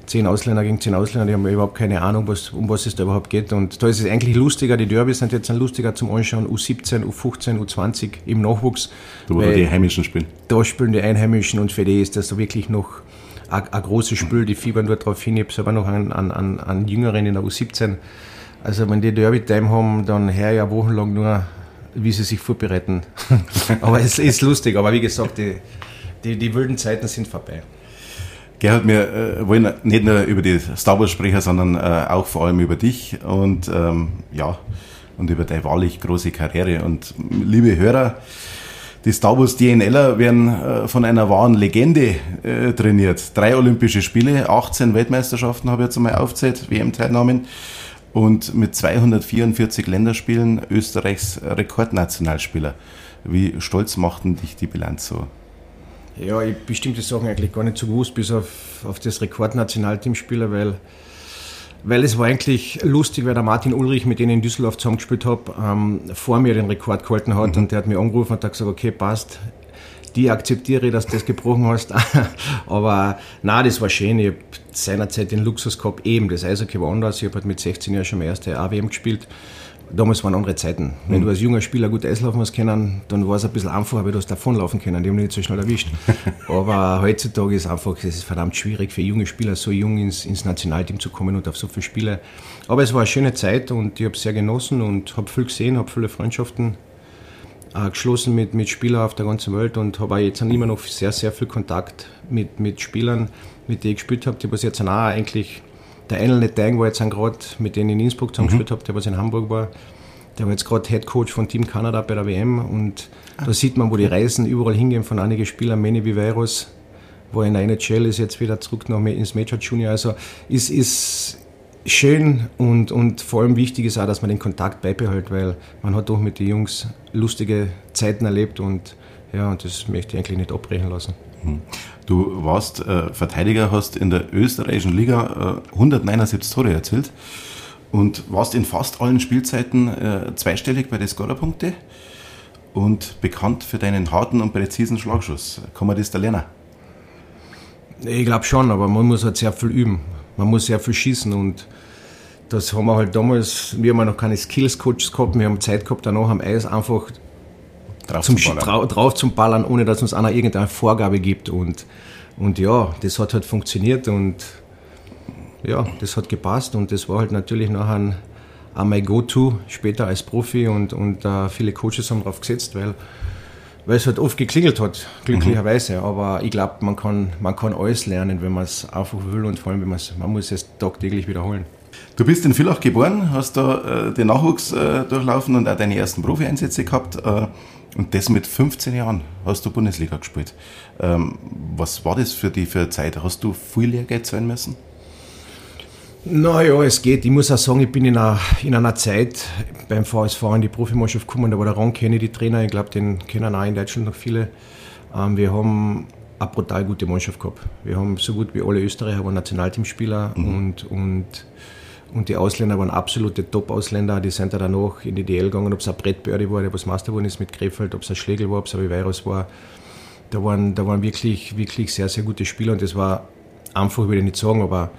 [0.05, 3.03] zehn Ausländer gegen zehn Ausländer, die haben überhaupt keine Ahnung, was, um was es da
[3.03, 3.53] überhaupt geht.
[3.53, 7.59] Und da ist es eigentlich lustiger, die Derbys sind jetzt lustiger zum Anschauen, U17, U15,
[7.59, 8.89] U20 im Nachwuchs.
[9.27, 10.25] Da wo die Heimischen spielen.
[10.47, 13.01] Da spielen die Einheimischen und für die ist das so wirklich noch
[13.49, 15.37] ein, ein großes Spiel, die fiebern dort drauf hin.
[15.37, 17.95] Ich habe selber noch einen, einen, einen, einen Jüngeren in der U17.
[18.63, 21.45] Also wenn die Derby-Time haben, dann her ja wochenlang nur,
[21.95, 23.01] wie sie sich vorbereiten.
[23.81, 25.55] aber es ist lustig, aber wie gesagt, die,
[26.23, 27.63] die, die wilden Zeiten sind vorbei.
[28.59, 32.45] Gerhard, wir äh, wollen nicht nur über die Star Wars sprechen, sondern äh, auch vor
[32.45, 34.57] allem über dich und ähm, ja,
[35.17, 36.83] und über deine wahrlich große Karriere.
[36.83, 38.15] Und liebe Hörer,
[39.05, 42.15] die Star Wars DNLer werden äh, von einer wahren Legende
[42.75, 43.35] trainiert.
[43.35, 47.47] Drei Olympische Spiele, 18 Weltmeisterschaften habe ich jetzt einmal aufgezählt, WM-Teilnahmen.
[48.13, 52.75] Und mit 244 Länderspielen Österreichs Rekordnationalspieler.
[53.23, 55.27] Wie stolz machten dich die Bilanz so?
[56.17, 60.75] Ja, ich bestimmte Sachen eigentlich gar nicht so gewusst, bis auf, auf das Rekordnationalteamspieler, weil,
[61.83, 65.25] weil es war eigentlich lustig, weil der Martin Ulrich, mit dem ich in Düsseldorf zusammengespielt
[65.25, 67.63] habe, ähm, vor mir den Rekord gehalten hat mhm.
[67.63, 69.39] und der hat mir angerufen und hat gesagt, okay, passt,
[70.15, 71.91] die akzeptiere, dass du das gebrochen hast.
[72.67, 74.19] Aber na, das war schön.
[74.19, 74.37] Ich habe
[74.71, 77.17] seinerzeit den Luxus gehabt, eben das Eishockey war anders.
[77.17, 79.27] Ich habe halt mit 16 Jahren schon mal erste AWM gespielt
[79.95, 80.93] damals waren andere Zeiten.
[81.07, 81.23] Wenn mhm.
[81.23, 84.11] du als junger Spieler gut Eislaufen hast können, dann war es ein bisschen einfacher, weil
[84.11, 85.03] du hast davonlaufen können.
[85.03, 85.89] Die haben dich nicht so schnell erwischt.
[86.47, 90.25] Aber heutzutage ist es einfach, es ist verdammt schwierig für junge Spieler, so jung ins,
[90.25, 92.19] ins Nationalteam zu kommen und auf so viele Spiele.
[92.67, 95.45] Aber es war eine schöne Zeit und ich habe es sehr genossen und habe viel
[95.45, 96.75] gesehen, habe viele Freundschaften
[97.75, 101.11] äh, geschlossen mit, mit Spielern auf der ganzen Welt und habe jetzt immer noch sehr,
[101.11, 103.29] sehr viel Kontakt mit, mit Spielern,
[103.67, 105.61] mit denen ich gespielt habe, die was jetzt auch eigentlich
[106.09, 108.73] der eine Tang war jetzt gerade, mit denen ich in Innsbruck zusammengespielt mhm.
[108.73, 109.69] habe, der was in Hamburg war,
[110.37, 113.45] der war jetzt gerade Head Coach von Team Kanada bei der WM und ah.
[113.45, 116.71] da sieht man, wo die Reisen überall hingehen von einigen Spielern, Manny Viveiros,
[117.31, 119.91] wo er in der NHL ist, jetzt wieder zurück noch ins Major Junior.
[119.91, 120.13] Also
[120.49, 121.39] ist, ist
[121.85, 125.95] schön und, und vor allem wichtig ist auch, dass man den Kontakt beibehält, weil man
[125.95, 128.95] hat doch mit den Jungs lustige Zeiten erlebt und
[129.33, 131.13] ja, das möchte ich eigentlich nicht abbrechen lassen.
[131.41, 131.61] Hm.
[132.05, 137.11] Du warst äh, Verteidiger, hast in der österreichischen Liga äh, 179 Tore erzielt
[137.91, 141.73] und warst in fast allen Spielzeiten äh, zweistellig bei den Scorerpunkte
[142.73, 145.61] und bekannt für deinen harten und präzisen Schlagschuss.
[145.73, 146.43] Kann man das da lernen?
[148.03, 150.01] Ich glaube schon, aber man muss halt sehr viel üben.
[150.35, 151.67] Man muss sehr viel schießen und
[152.49, 156.05] das haben wir halt damals, wir haben noch keine Skills-Coaches gehabt, wir haben Zeit gehabt,
[156.05, 157.11] danach am Eis einfach
[158.07, 158.87] drauf zum, zum Ballern.
[158.87, 161.49] drauf zum Ballern, ohne dass uns einer irgendeine Vorgabe gibt.
[161.49, 161.85] Und,
[162.37, 164.35] und ja, das hat halt funktioniert und
[165.63, 168.15] ja, das hat gepasst und das war halt natürlich nachher ein,
[168.89, 172.95] mein Go-To später als Profi und, und uh, viele Coaches haben darauf gesetzt, weil,
[173.85, 175.99] weil es halt oft geklingelt hat, glücklicherweise.
[175.99, 176.03] Mhm.
[176.03, 179.57] Aber ich glaube, man kann, man kann alles lernen, wenn man es einfach will und
[179.57, 181.65] vor allem, wenn man muss es tagtäglich wiederholen.
[182.15, 185.95] Du bist in Villach geboren, hast da äh, den Nachwuchs äh, durchlaufen und auch deine
[185.95, 187.15] ersten Profi-Einsätze gehabt.
[187.23, 187.47] Äh,
[187.97, 190.53] und das mit 15 Jahren hast du Bundesliga gespielt.
[190.99, 191.37] Ähm,
[191.75, 193.21] was war das für dich für Zeit?
[193.23, 194.75] Hast du viel Lehrgeld sein müssen?
[196.25, 197.25] Naja, es geht.
[197.25, 199.45] Ich muss auch sagen, ich bin in einer, in einer Zeit
[199.89, 202.89] beim VSV in die Profimannschaft gekommen, da war der Ron Kenny die Trainer, ich glaube,
[202.89, 204.47] den kennen auch in Deutschland noch viele.
[205.13, 206.07] Ähm, wir haben
[206.39, 207.59] eine brutal gute Mannschaft gehabt.
[207.83, 210.55] Wir haben so gut wie alle Österreicher waren Nationalteamspieler mhm.
[210.55, 211.45] und, und,
[212.13, 214.19] und die Ausländer waren absolute Top-Ausländer.
[214.21, 216.71] Die sind da danach in die DL gegangen, ob es ein Brett Birdie war, der
[216.73, 219.25] was Master geworden ist mit Krefeld, ob es ein Schlegel war, ob es ein Virus
[219.25, 219.47] war.
[220.29, 223.27] Da waren, da waren wirklich, wirklich sehr, sehr gute Spieler und das war
[223.73, 224.91] einfach, würde ich nicht sagen, aber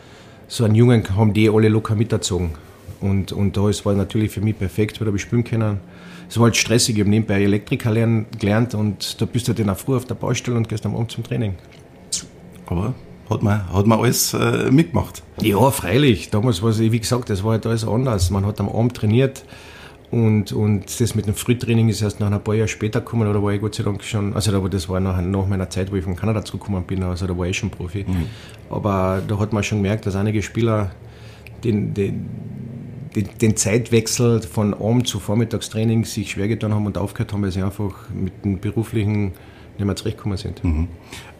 [0.48, 2.50] so einen Jungen haben die alle locker miterzogen.
[3.00, 5.78] Und, und da war natürlich für mich perfekt, weil da habe ich spielen können.
[6.28, 9.58] Es war halt stressig, ich habe nebenbei Elektriker lernen, gelernt und da bist du halt
[9.60, 11.54] dann auch früh auf der Baustelle und gehst am Abend zum Training.
[12.66, 12.94] Aber
[13.30, 15.22] hat man, hat man alles äh, mitgemacht?
[15.40, 16.30] Ja, freilich.
[16.30, 18.30] Damals war es, wie gesagt, das war halt alles anders.
[18.30, 19.44] Man hat am Abend trainiert
[20.14, 23.42] und, und das mit dem Frühtraining ist erst nach ein paar Jahren später gekommen, oder
[23.42, 25.96] war ich Gott sei Dank schon, also da, das war nach, nach meiner Zeit, wo
[25.96, 28.04] ich von Kanada zurückgekommen bin, also da war ich schon Profi.
[28.06, 28.26] Mhm.
[28.70, 30.92] Aber da hat man schon gemerkt, dass einige Spieler
[31.64, 32.26] den, den,
[33.16, 37.50] den, den Zeitwechsel von Abend zu Vormittagstraining sich schwer getan haben und aufgehört haben, weil
[37.50, 39.32] sie einfach mit dem beruflichen
[39.78, 40.62] nicht mehr zurechtgekommen sind.
[40.64, 40.88] Mhm.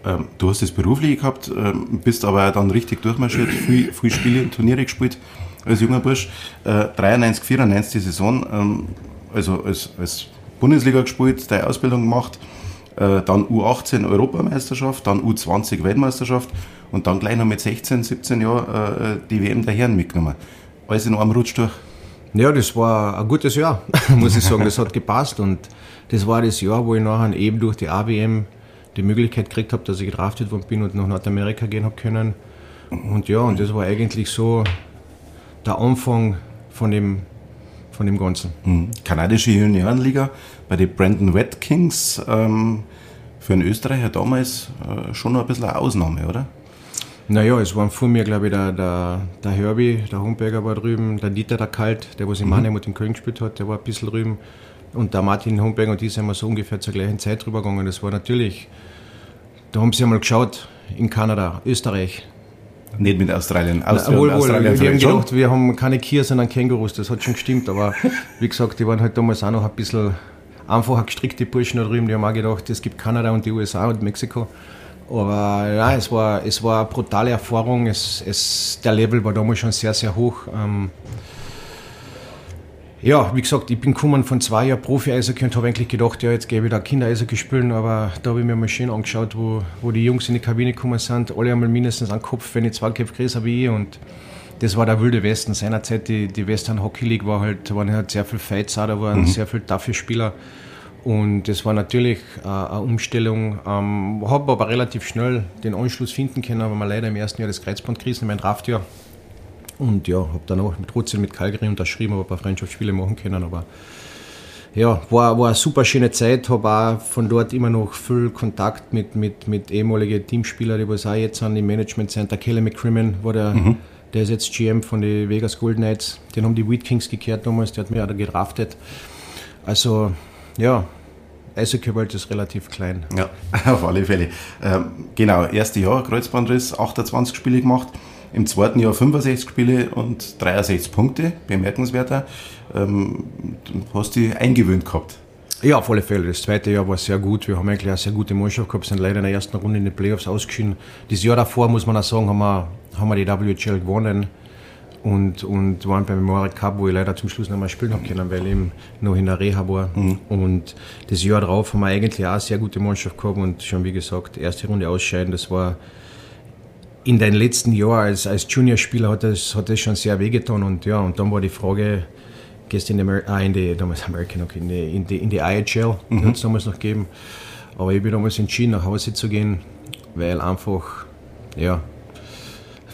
[0.05, 4.43] Ähm, du hast das beruflich gehabt, ähm, bist aber dann richtig durchmarschiert, viel, viel Spiele
[4.43, 5.19] und Turniere gespielt
[5.65, 6.29] als junger Bursch.
[6.65, 8.89] Äh, 93, 94 die Saison, ähm,
[9.35, 10.27] also als, als
[10.61, 12.39] Bundesliga gespielt, deine Ausbildung gemacht,
[12.97, 16.49] äh, dann U18 Europameisterschaft, dann U20 Weltmeisterschaft
[16.93, 20.35] und dann gleich noch mit 16, 17 Jahren äh, die WM der Herren mitgenommen.
[20.87, 21.73] Alles in einem Rutsch durch.
[22.35, 23.83] Ja, das war ein gutes Jahr,
[24.17, 24.65] muss ich sagen.
[24.65, 25.59] Das hat gepasst und
[26.09, 28.47] das war das Jahr, wo ich nachher eben durch die AWM
[28.97, 32.35] die Möglichkeit gekriegt habe, dass ich gedraftet worden bin und nach Nordamerika gehen habe können.
[32.91, 34.63] Und ja, und das war eigentlich so
[35.67, 36.37] der Anfang
[36.71, 37.21] von dem,
[37.91, 38.53] von dem Ganzen.
[38.65, 38.91] Mhm.
[39.05, 40.31] Kanadische Juniorenliga
[40.69, 42.23] bei den Brandon Wet Kings.
[42.29, 42.85] Ähm,
[43.41, 46.47] für einen Österreicher damals äh, schon noch ein bisschen eine Ausnahme, oder?
[47.29, 51.19] Naja, es waren vor mir, glaube ich, der, der, der Herbie, der Homberger war drüben,
[51.19, 52.51] der Dieter, der Kalt, der was in mhm.
[52.51, 54.39] Mannheim und in Köln gespielt hat, der war ein bisschen drüben.
[54.95, 57.85] Und der Martin Homberger und die sind wir so ungefähr zur gleichen Zeit drüber gegangen.
[57.85, 58.69] Das war natürlich,
[59.73, 62.27] da haben sie einmal geschaut, in Kanada, Österreich.
[62.99, 63.83] Nicht mit Australien.
[63.83, 64.37] Australien, wohl, wohl.
[64.37, 66.93] Australien wir haben gedacht, wir haben keine Kier, sondern Kängurus.
[66.93, 67.69] Das hat schon gestimmt.
[67.69, 67.93] Aber
[68.41, 70.15] wie gesagt, die waren halt damals auch noch ein bisschen
[70.69, 72.07] einfacher gestrickte Burschen da drüben.
[72.07, 74.47] Die haben auch gedacht, es gibt Kanada und die USA und Mexiko.
[75.11, 77.87] Aber ja, es war, es war eine brutale Erfahrung.
[77.89, 80.47] Es, es, der Level war damals schon sehr, sehr hoch.
[80.55, 80.91] Ähm,
[83.05, 86.31] ja, wie gesagt, ich bin gekommen von zwei Jahren Profi-Eishockey und habe eigentlich gedacht, ja,
[86.31, 89.63] jetzt gehe ich wieder Kinder-Eishockey spielen, aber da habe ich mir mal schön angeschaut, wo,
[89.83, 92.73] wo die Jungs in die Kabine gekommen sind, alle einmal mindestens einen Kopf, wenn ich
[92.73, 93.99] zwei Köpfe größer wie ich und
[94.61, 95.53] das war der wilde Westen.
[95.53, 98.87] Seinerzeit die, die Western Hockey League war halt, da waren halt sehr viele Fights auch,
[98.87, 99.27] da waren mhm.
[99.27, 100.33] sehr viele taffe Spieler
[101.05, 103.59] und das war natürlich äh, eine Umstellung.
[103.67, 107.49] Ähm, habe aber relativ schnell den Anschluss finden können, aber man leider im ersten Jahr
[107.49, 108.81] das Kreuzband gerissen, mein Draftjahr.
[109.79, 113.43] Und ja, habe dann auch trotzdem mit Calgary unterschrieben, habe ein paar Freundschaftsspiele machen können.
[113.43, 113.65] Aber
[114.75, 116.49] ja, war, war eine super schöne Zeit.
[116.49, 121.07] Habe auch von dort immer noch viel Kontakt mit, mit, mit ehemaligen Teamspielern, die was
[121.07, 122.31] auch jetzt an im Management sind.
[122.31, 123.77] Der Kelly McCrimmon war der, mhm.
[124.13, 126.21] der ist jetzt GM von den Vegas Golden Knights.
[126.35, 128.77] Den haben die Wheat Kings gekehrt damals, der hat mich auch gedraftet.
[129.65, 130.13] Also
[130.59, 130.85] ja,
[131.57, 133.07] Eishockey-Welt ist relativ klein.
[133.17, 133.31] Ja,
[133.73, 134.31] auf alle Fälle.
[134.63, 137.89] Ähm, genau, erste Jahr Kreuzbandriss, 28 Spiele gemacht.
[138.35, 142.27] Im zweiten Jahr 65 Spiele und 63 Punkte, bemerkenswerter.
[142.75, 143.25] Ähm,
[143.65, 145.19] du hast dich eingewöhnt gehabt.
[145.63, 146.27] Ja, auf alle Fälle.
[146.27, 147.47] Das zweite Jahr war sehr gut.
[147.47, 149.85] Wir haben eigentlich eine sehr gute Mannschaft gehabt, sind leider in der ersten Runde in
[149.85, 150.77] den Playoffs ausgeschieden.
[151.09, 152.69] Das Jahr davor, muss man auch sagen, haben wir,
[152.99, 154.27] haben wir die WHL gewonnen
[155.05, 158.05] und, und waren beim Memorial Cup, wo ich leider zum Schluss noch mal spielen habe
[158.05, 158.57] können, weil ich
[159.01, 159.91] noch in der Reha war.
[159.95, 160.19] Mhm.
[160.29, 160.75] Und
[161.09, 163.93] das Jahr darauf haben wir eigentlich auch eine sehr gute Mannschaft gehabt und schon wie
[163.93, 165.77] gesagt, erste Runde ausscheiden, das war
[167.05, 170.85] in den letzten Jahren als, als Juniorspieler hat das, hat das schon sehr wehgetan und
[170.87, 172.05] ja, und dann war die Frage,
[172.69, 175.31] gehst in die, Amer ah, in die damals American okay, in die, in die, in
[175.31, 176.25] die IHL, mhm.
[176.25, 177.07] hat es damals noch gegeben.
[177.77, 179.61] Aber ich bin damals entschieden, nach Hause zu gehen,
[180.15, 181.07] weil einfach,
[181.57, 181.81] ja,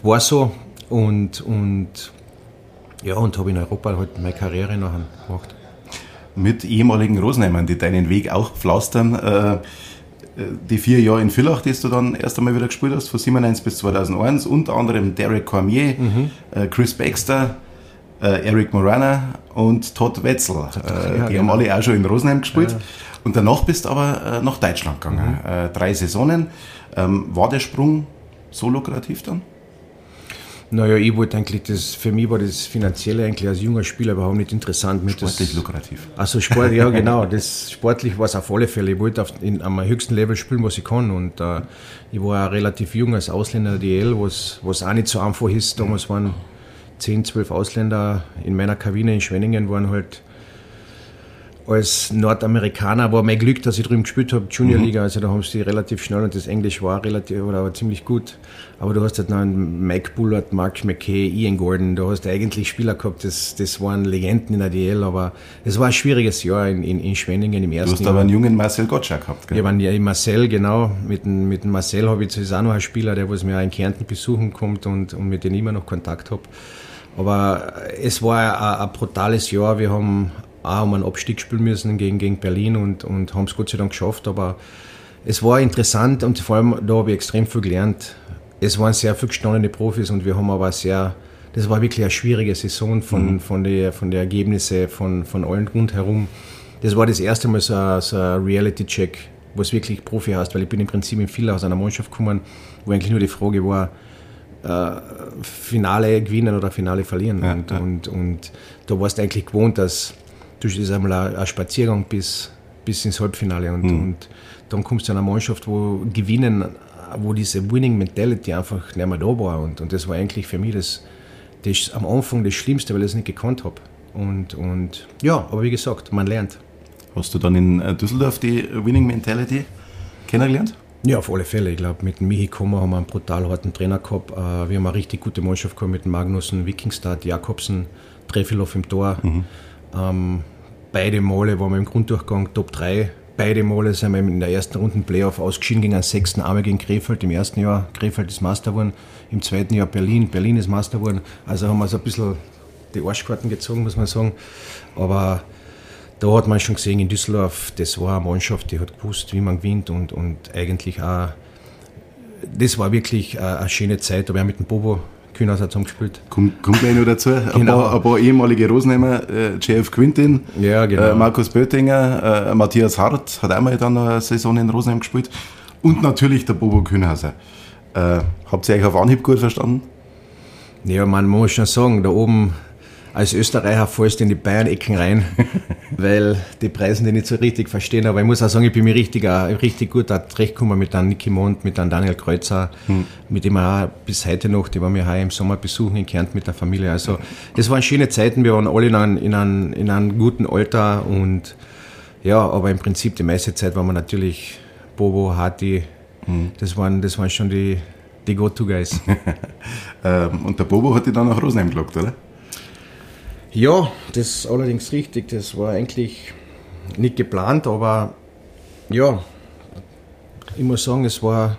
[0.03, 0.51] war so
[0.89, 2.11] und, und
[3.03, 5.55] ja, und habe in Europa halt meine Karriere nachher gemacht.
[6.35, 9.57] Mit ehemaligen Rosenheimern, die deinen Weg auch pflastern, äh,
[10.69, 13.63] die vier Jahre in Villach, die du dann erst einmal wieder gespielt hast, von 97
[13.63, 16.31] bis 2001, unter anderem Derek Cormier, mhm.
[16.51, 17.55] äh, Chris Baxter,
[18.21, 20.55] äh, Eric Morana und Todd Wetzel.
[20.55, 21.39] Äh, ja, die genau.
[21.39, 22.71] haben alle auch schon in Rosenheim gespielt.
[22.71, 22.77] Ja.
[23.23, 25.39] Und danach bist du aber äh, nach Deutschland gegangen.
[25.43, 25.51] Mhm.
[25.51, 26.47] Äh, drei Saisonen.
[26.95, 28.07] Ähm, war der Sprung
[28.49, 29.41] so lukrativ dann?
[30.73, 34.37] Naja, ich wollte eigentlich, das, für mich war das Finanzielle eigentlich als junger Spieler überhaupt
[34.37, 35.03] nicht interessant.
[35.03, 36.07] Mit sportlich das, lukrativ.
[36.15, 38.91] Also Sport, ja genau, das sportlich war es auf alle Fälle.
[38.93, 41.61] Ich wollte auf, in, am höchsten Level spielen, was ich kann und äh,
[42.13, 45.49] ich war auch relativ jung als Ausländer der DL, was, was auch nicht so einfach
[45.49, 45.77] ist.
[45.77, 46.33] Damals waren
[46.99, 50.21] 10, 12 Ausländer in meiner Kabine in Schwenningen, waren halt
[51.67, 55.03] als Nordamerikaner war mein Glück, dass ich drüben gespielt habe, Juniorliga, mhm.
[55.03, 58.37] also da haben sie relativ schnell und das Englisch war relativ oder war ziemlich gut.
[58.79, 62.69] Aber du hast halt noch einen Mike Bullard, Mark McKay, Ian Gordon, du hast eigentlich
[62.69, 66.67] Spieler gehabt, das, das waren Legenden in der DL, aber es war ein schwieriges Jahr
[66.67, 67.97] in, in, in Schwenningen im ersten Jahr.
[67.97, 69.57] Du hast aber einen jungen Marcel Gottschalk gehabt, gell?
[69.57, 70.91] Ja, Marcel, genau.
[71.07, 73.57] Mit dem, mit dem Marcel habe ich jetzt auch noch einen Spieler, der was mir
[73.57, 76.41] auch in Kärnten besuchen kommt und, und mit dem ich immer noch Kontakt habe.
[77.17, 79.77] Aber es war ein, ein brutales Jahr.
[79.77, 80.31] Wir haben
[80.63, 83.77] auch um einen Abstieg spielen müssen gegen, gegen Berlin und, und haben es Gott sei
[83.77, 84.27] Dank geschafft.
[84.27, 84.57] Aber
[85.25, 88.15] es war interessant und vor allem da habe ich extrem viel gelernt.
[88.59, 91.15] Es waren sehr viele gestandene Profis und wir haben aber sehr,
[91.53, 93.39] das war wirklich eine schwierige Saison von, mhm.
[93.39, 96.27] von, den von der Ergebnisse von, von allen rundherum.
[96.81, 99.17] Das war das erste Mal so, so ein Reality-Check,
[99.55, 102.11] wo es wirklich Profi heißt, weil ich bin im Prinzip in viel aus einer Mannschaft
[102.11, 102.41] gekommen,
[102.85, 103.89] wo eigentlich nur die Frage war,
[104.63, 105.01] äh,
[105.41, 107.43] Finale gewinnen oder Finale verlieren.
[107.43, 107.77] Ja, und, ja.
[107.77, 108.51] Und, und
[108.87, 110.13] da warst du eigentlich gewohnt, dass
[110.63, 112.51] du das einmal ein, Spaziergang bis,
[112.85, 113.99] bis ins Halbfinale und, mhm.
[113.99, 114.29] und
[114.69, 116.65] dann kommst du zu einer Mannschaft, wo gewinnen,
[117.17, 119.59] wo diese Winning Mentality einfach nicht mehr da war.
[119.59, 121.03] Und, und das war eigentlich für mich das,
[121.63, 123.75] das am Anfang das Schlimmste, weil ich es nicht gekannt habe.
[124.13, 126.57] Und, und ja, aber wie gesagt, man lernt.
[127.15, 129.65] Hast du dann in äh, Düsseldorf die Winning Mentality
[130.27, 130.75] kennengelernt?
[131.03, 131.71] Ja, auf alle Fälle.
[131.71, 134.31] Ich glaube, mit dem Michi Kommer haben wir einen brutal harten Trainer gehabt.
[134.31, 134.35] Äh,
[134.69, 137.87] wir haben eine richtig gute Mannschaft gehabt mit Magnussen, Wikingstad, Jakobsen,
[138.27, 139.17] Trefilov im Tor.
[139.21, 139.45] Mhm.
[139.95, 140.43] Ähm,
[140.91, 143.11] beide Male waren wir im Grunddurchgang Top 3.
[143.37, 146.77] Beide Male sind wir in der ersten Runde Playoff ausgeschieden gegen einen sechsten Arme gegen
[146.77, 147.23] Krefeld.
[147.23, 148.93] Im ersten Jahr Krefeld ist Master geworden,
[149.31, 151.21] im zweiten Jahr Berlin, Berlin ist Master geworden.
[151.45, 152.35] Also haben wir so ein bisschen
[152.93, 154.33] die Arschkarten gezogen, muss man sagen.
[154.95, 155.43] Aber
[156.19, 159.41] da hat man schon gesehen, in Düsseldorf, das war eine Mannschaft, die hat gewusst, wie
[159.41, 161.29] man gewinnt und, und eigentlich auch,
[162.53, 164.29] das war wirklich eine, eine schöne Zeit.
[164.29, 164.99] Da haben wir mit dem Bobo
[165.33, 166.21] Kühnhauser zusammengespielt.
[166.29, 167.31] Kommt, kommt gleich noch dazu.
[167.31, 167.81] Ein, genau.
[167.81, 171.01] paar, ein paar ehemalige Rosenheimer, äh, JF Quintin, ja, genau.
[171.01, 175.29] äh, Markus Böttinger, äh, Matthias Hart hat einmal dann eine Saison in Rosenheim gespielt
[175.81, 177.33] und natürlich der Bobo Kühnhauser.
[177.93, 178.19] Äh,
[178.51, 179.81] habt ihr euch auf Anhieb gut verstanden?
[180.83, 182.53] Ja, man muss schon sagen, da oben
[183.13, 185.25] als Österreicher fällst du in die Bayern-Ecken rein,
[185.97, 188.05] weil die Preise die nicht so richtig verstehen.
[188.05, 191.29] Aber ich muss auch sagen, ich bin mir richtig, richtig gut zurechtgekommen mit einem Niki
[191.29, 193.05] Mond, mit einem Daniel Kreuzer, hm.
[193.29, 196.37] mit dem auch bis heute noch, die waren wir heuer im Sommer besuchen in Kärnten
[196.37, 196.91] mit der Familie.
[196.91, 197.19] Also
[197.55, 201.05] das waren schöne Zeiten, wir waren alle in einem, in einem, in einem guten Alter
[201.05, 201.55] und
[202.23, 204.59] ja, aber im Prinzip die meiste Zeit waren wir natürlich
[204.95, 205.83] Bobo, Hati,
[206.25, 206.51] hm.
[206.59, 207.77] das, waren, das waren schon die,
[208.27, 209.01] die Go-To-Guys.
[210.03, 212.11] Ähm, und der Bobo hat dich dann nach Rosenheim gelockt, oder?
[213.53, 215.27] Ja, das ist allerdings richtig.
[215.27, 216.33] Das war eigentlich
[216.97, 218.13] nicht geplant, aber
[218.89, 219.21] ja,
[220.55, 221.57] ich muss sagen, es war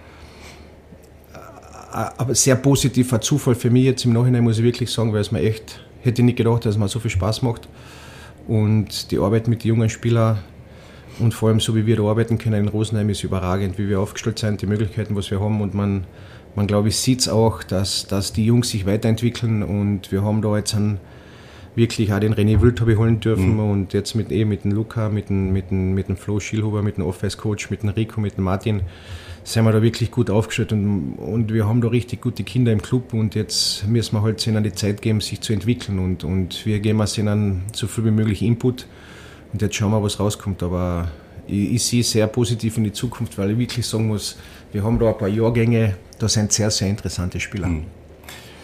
[1.92, 5.32] ein sehr positiver Zufall für mich jetzt im Nachhinein, muss ich wirklich sagen, weil es
[5.32, 7.68] mir echt, hätte nicht gedacht, dass es mir so viel Spaß macht.
[8.48, 10.38] Und die Arbeit mit den jungen Spielern
[11.18, 14.00] und vor allem so, wie wir da arbeiten können in Rosenheim, ist überragend, wie wir
[14.00, 15.60] aufgestellt sind, die Möglichkeiten, was wir haben.
[15.60, 16.06] Und man,
[16.56, 20.40] man glaube ich, sieht es auch, dass, dass die Jungs sich weiterentwickeln und wir haben
[20.40, 20.98] da jetzt einen
[21.74, 23.70] wirklich auch den René Wild habe ich holen dürfen mhm.
[23.70, 26.82] und jetzt mit, eh, mit dem Luca, mit dem, mit dem, mit dem Flo Schielhuber,
[26.82, 28.82] mit dem Off-Coach, mit dem Rico, mit dem Martin
[29.44, 32.80] sind wir da wirklich gut aufgestellt und, und wir haben da richtig gute Kinder im
[32.80, 36.64] Club und jetzt müssen wir halt ihnen die Zeit geben, sich zu entwickeln und, und
[36.64, 38.86] wir geben ihnen so viel wie möglich Input
[39.52, 41.08] und jetzt schauen wir, was rauskommt, aber
[41.48, 44.36] ich, ich sehe sehr positiv in die Zukunft, weil ich wirklich sagen muss,
[44.72, 47.68] wir haben da ein paar Jahrgänge, da sind sehr, sehr interessante Spieler.
[47.68, 47.84] Mhm.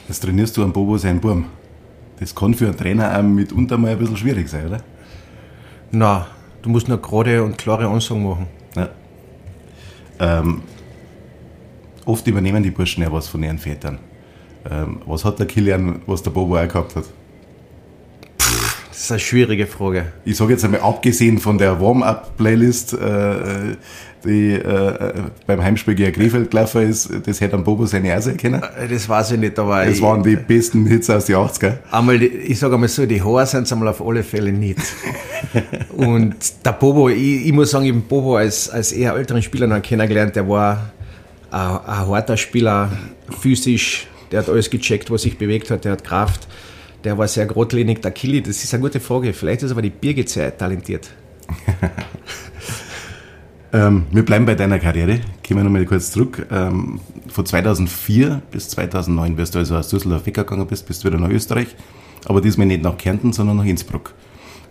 [0.06, 1.46] Jetzt trainierst du am Bobo seinen Burm.
[2.20, 4.80] Das kann für einen Trainer auch mitunter mal ein bisschen schwierig sein, oder?
[5.90, 6.26] Na,
[6.62, 8.46] du musst nur gerade und klare Ansagen machen.
[8.76, 8.88] Ja.
[10.20, 10.62] Ähm,
[12.04, 13.98] oft übernehmen die Burschen ja was von ihren Vätern.
[14.70, 17.04] Ähm, was hat der Kilian, was der Bobo auch gehabt hat?
[18.90, 20.12] Das ist eine schwierige Frage.
[20.24, 23.76] Ich sage jetzt einmal, abgesehen von der Warm-Up-Playlist, äh,
[24.24, 25.12] die äh,
[25.46, 28.26] beim Heimspiel gegen Krefeld gelaufen ist, das hätte am Bobo seine auch.
[28.26, 29.84] Äh, das weiß ich nicht, aber.
[29.84, 31.78] Das ich, waren die besten Hits aus den 80er.
[31.90, 34.80] Einmal, ich sage einmal so, die Haare sind es einmal auf alle Fälle nicht.
[35.96, 39.66] Und der Bobo, ich, ich muss sagen, ich habe Bobo als, als eher älteren Spieler
[39.66, 40.92] noch kennengelernt, der war
[41.50, 42.90] ein, ein harter Spieler,
[43.40, 46.48] physisch, der hat alles gecheckt, was sich bewegt hat, der hat Kraft,
[47.04, 48.02] der war sehr grotlinig.
[48.02, 51.08] Der Kili, das ist eine gute Frage, vielleicht ist aber die Birgit sehr talentiert.
[53.72, 55.20] Ähm, wir bleiben bei deiner Karriere.
[55.42, 56.46] Gehen wir nochmal kurz zurück.
[56.50, 61.28] Ähm, von 2004 bis 2009 wirst du also aus Düsseldorf weggegangen bist, bist wieder nach
[61.28, 61.76] Österreich.
[62.24, 64.14] Aber diesmal nicht nach Kärnten, sondern nach Innsbruck.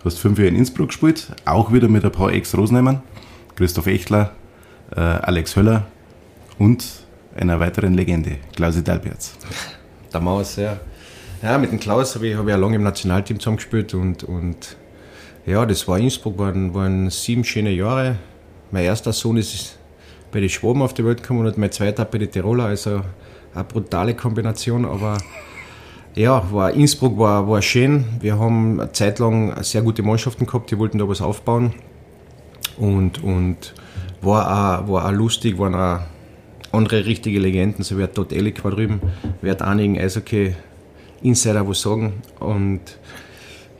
[0.00, 3.02] Du hast fünf Jahre in Innsbruck gespielt, auch wieder mit ein paar Ex-Rosenheimern.
[3.56, 4.32] Christoph Echtler,
[4.94, 5.86] äh, Alex Höller
[6.58, 6.84] und
[7.36, 9.36] einer weiteren Legende, Klausi Dalberts.
[10.12, 10.78] Der Maus, ja.
[11.42, 14.76] Ja, mit dem Klaus habe ich, hab ich ja lange im Nationalteam zusammengespielt und, und
[15.46, 18.16] ja, das war Innsbruck, waren, waren sieben schöne Jahre
[18.70, 19.78] mein erster Sohn ist
[20.30, 23.02] bei den Schwaben auf die Welt gekommen und mein zweiter bei den Tiroler, also
[23.54, 25.18] eine brutale Kombination, aber
[26.14, 28.04] ja, war, Innsbruck war, war schön.
[28.20, 31.74] Wir haben eine Zeit lang sehr gute Mannschaften gehabt, die wollten da was aufbauen.
[32.76, 33.74] Und, und
[34.20, 36.00] war, auch, war auch lustig, waren auch
[36.72, 39.00] andere richtige Legenden, so wie Todd Elik war drüben,
[39.40, 40.54] wird einigen Eishockey
[41.22, 42.14] Insider was sagen.
[42.40, 42.80] Und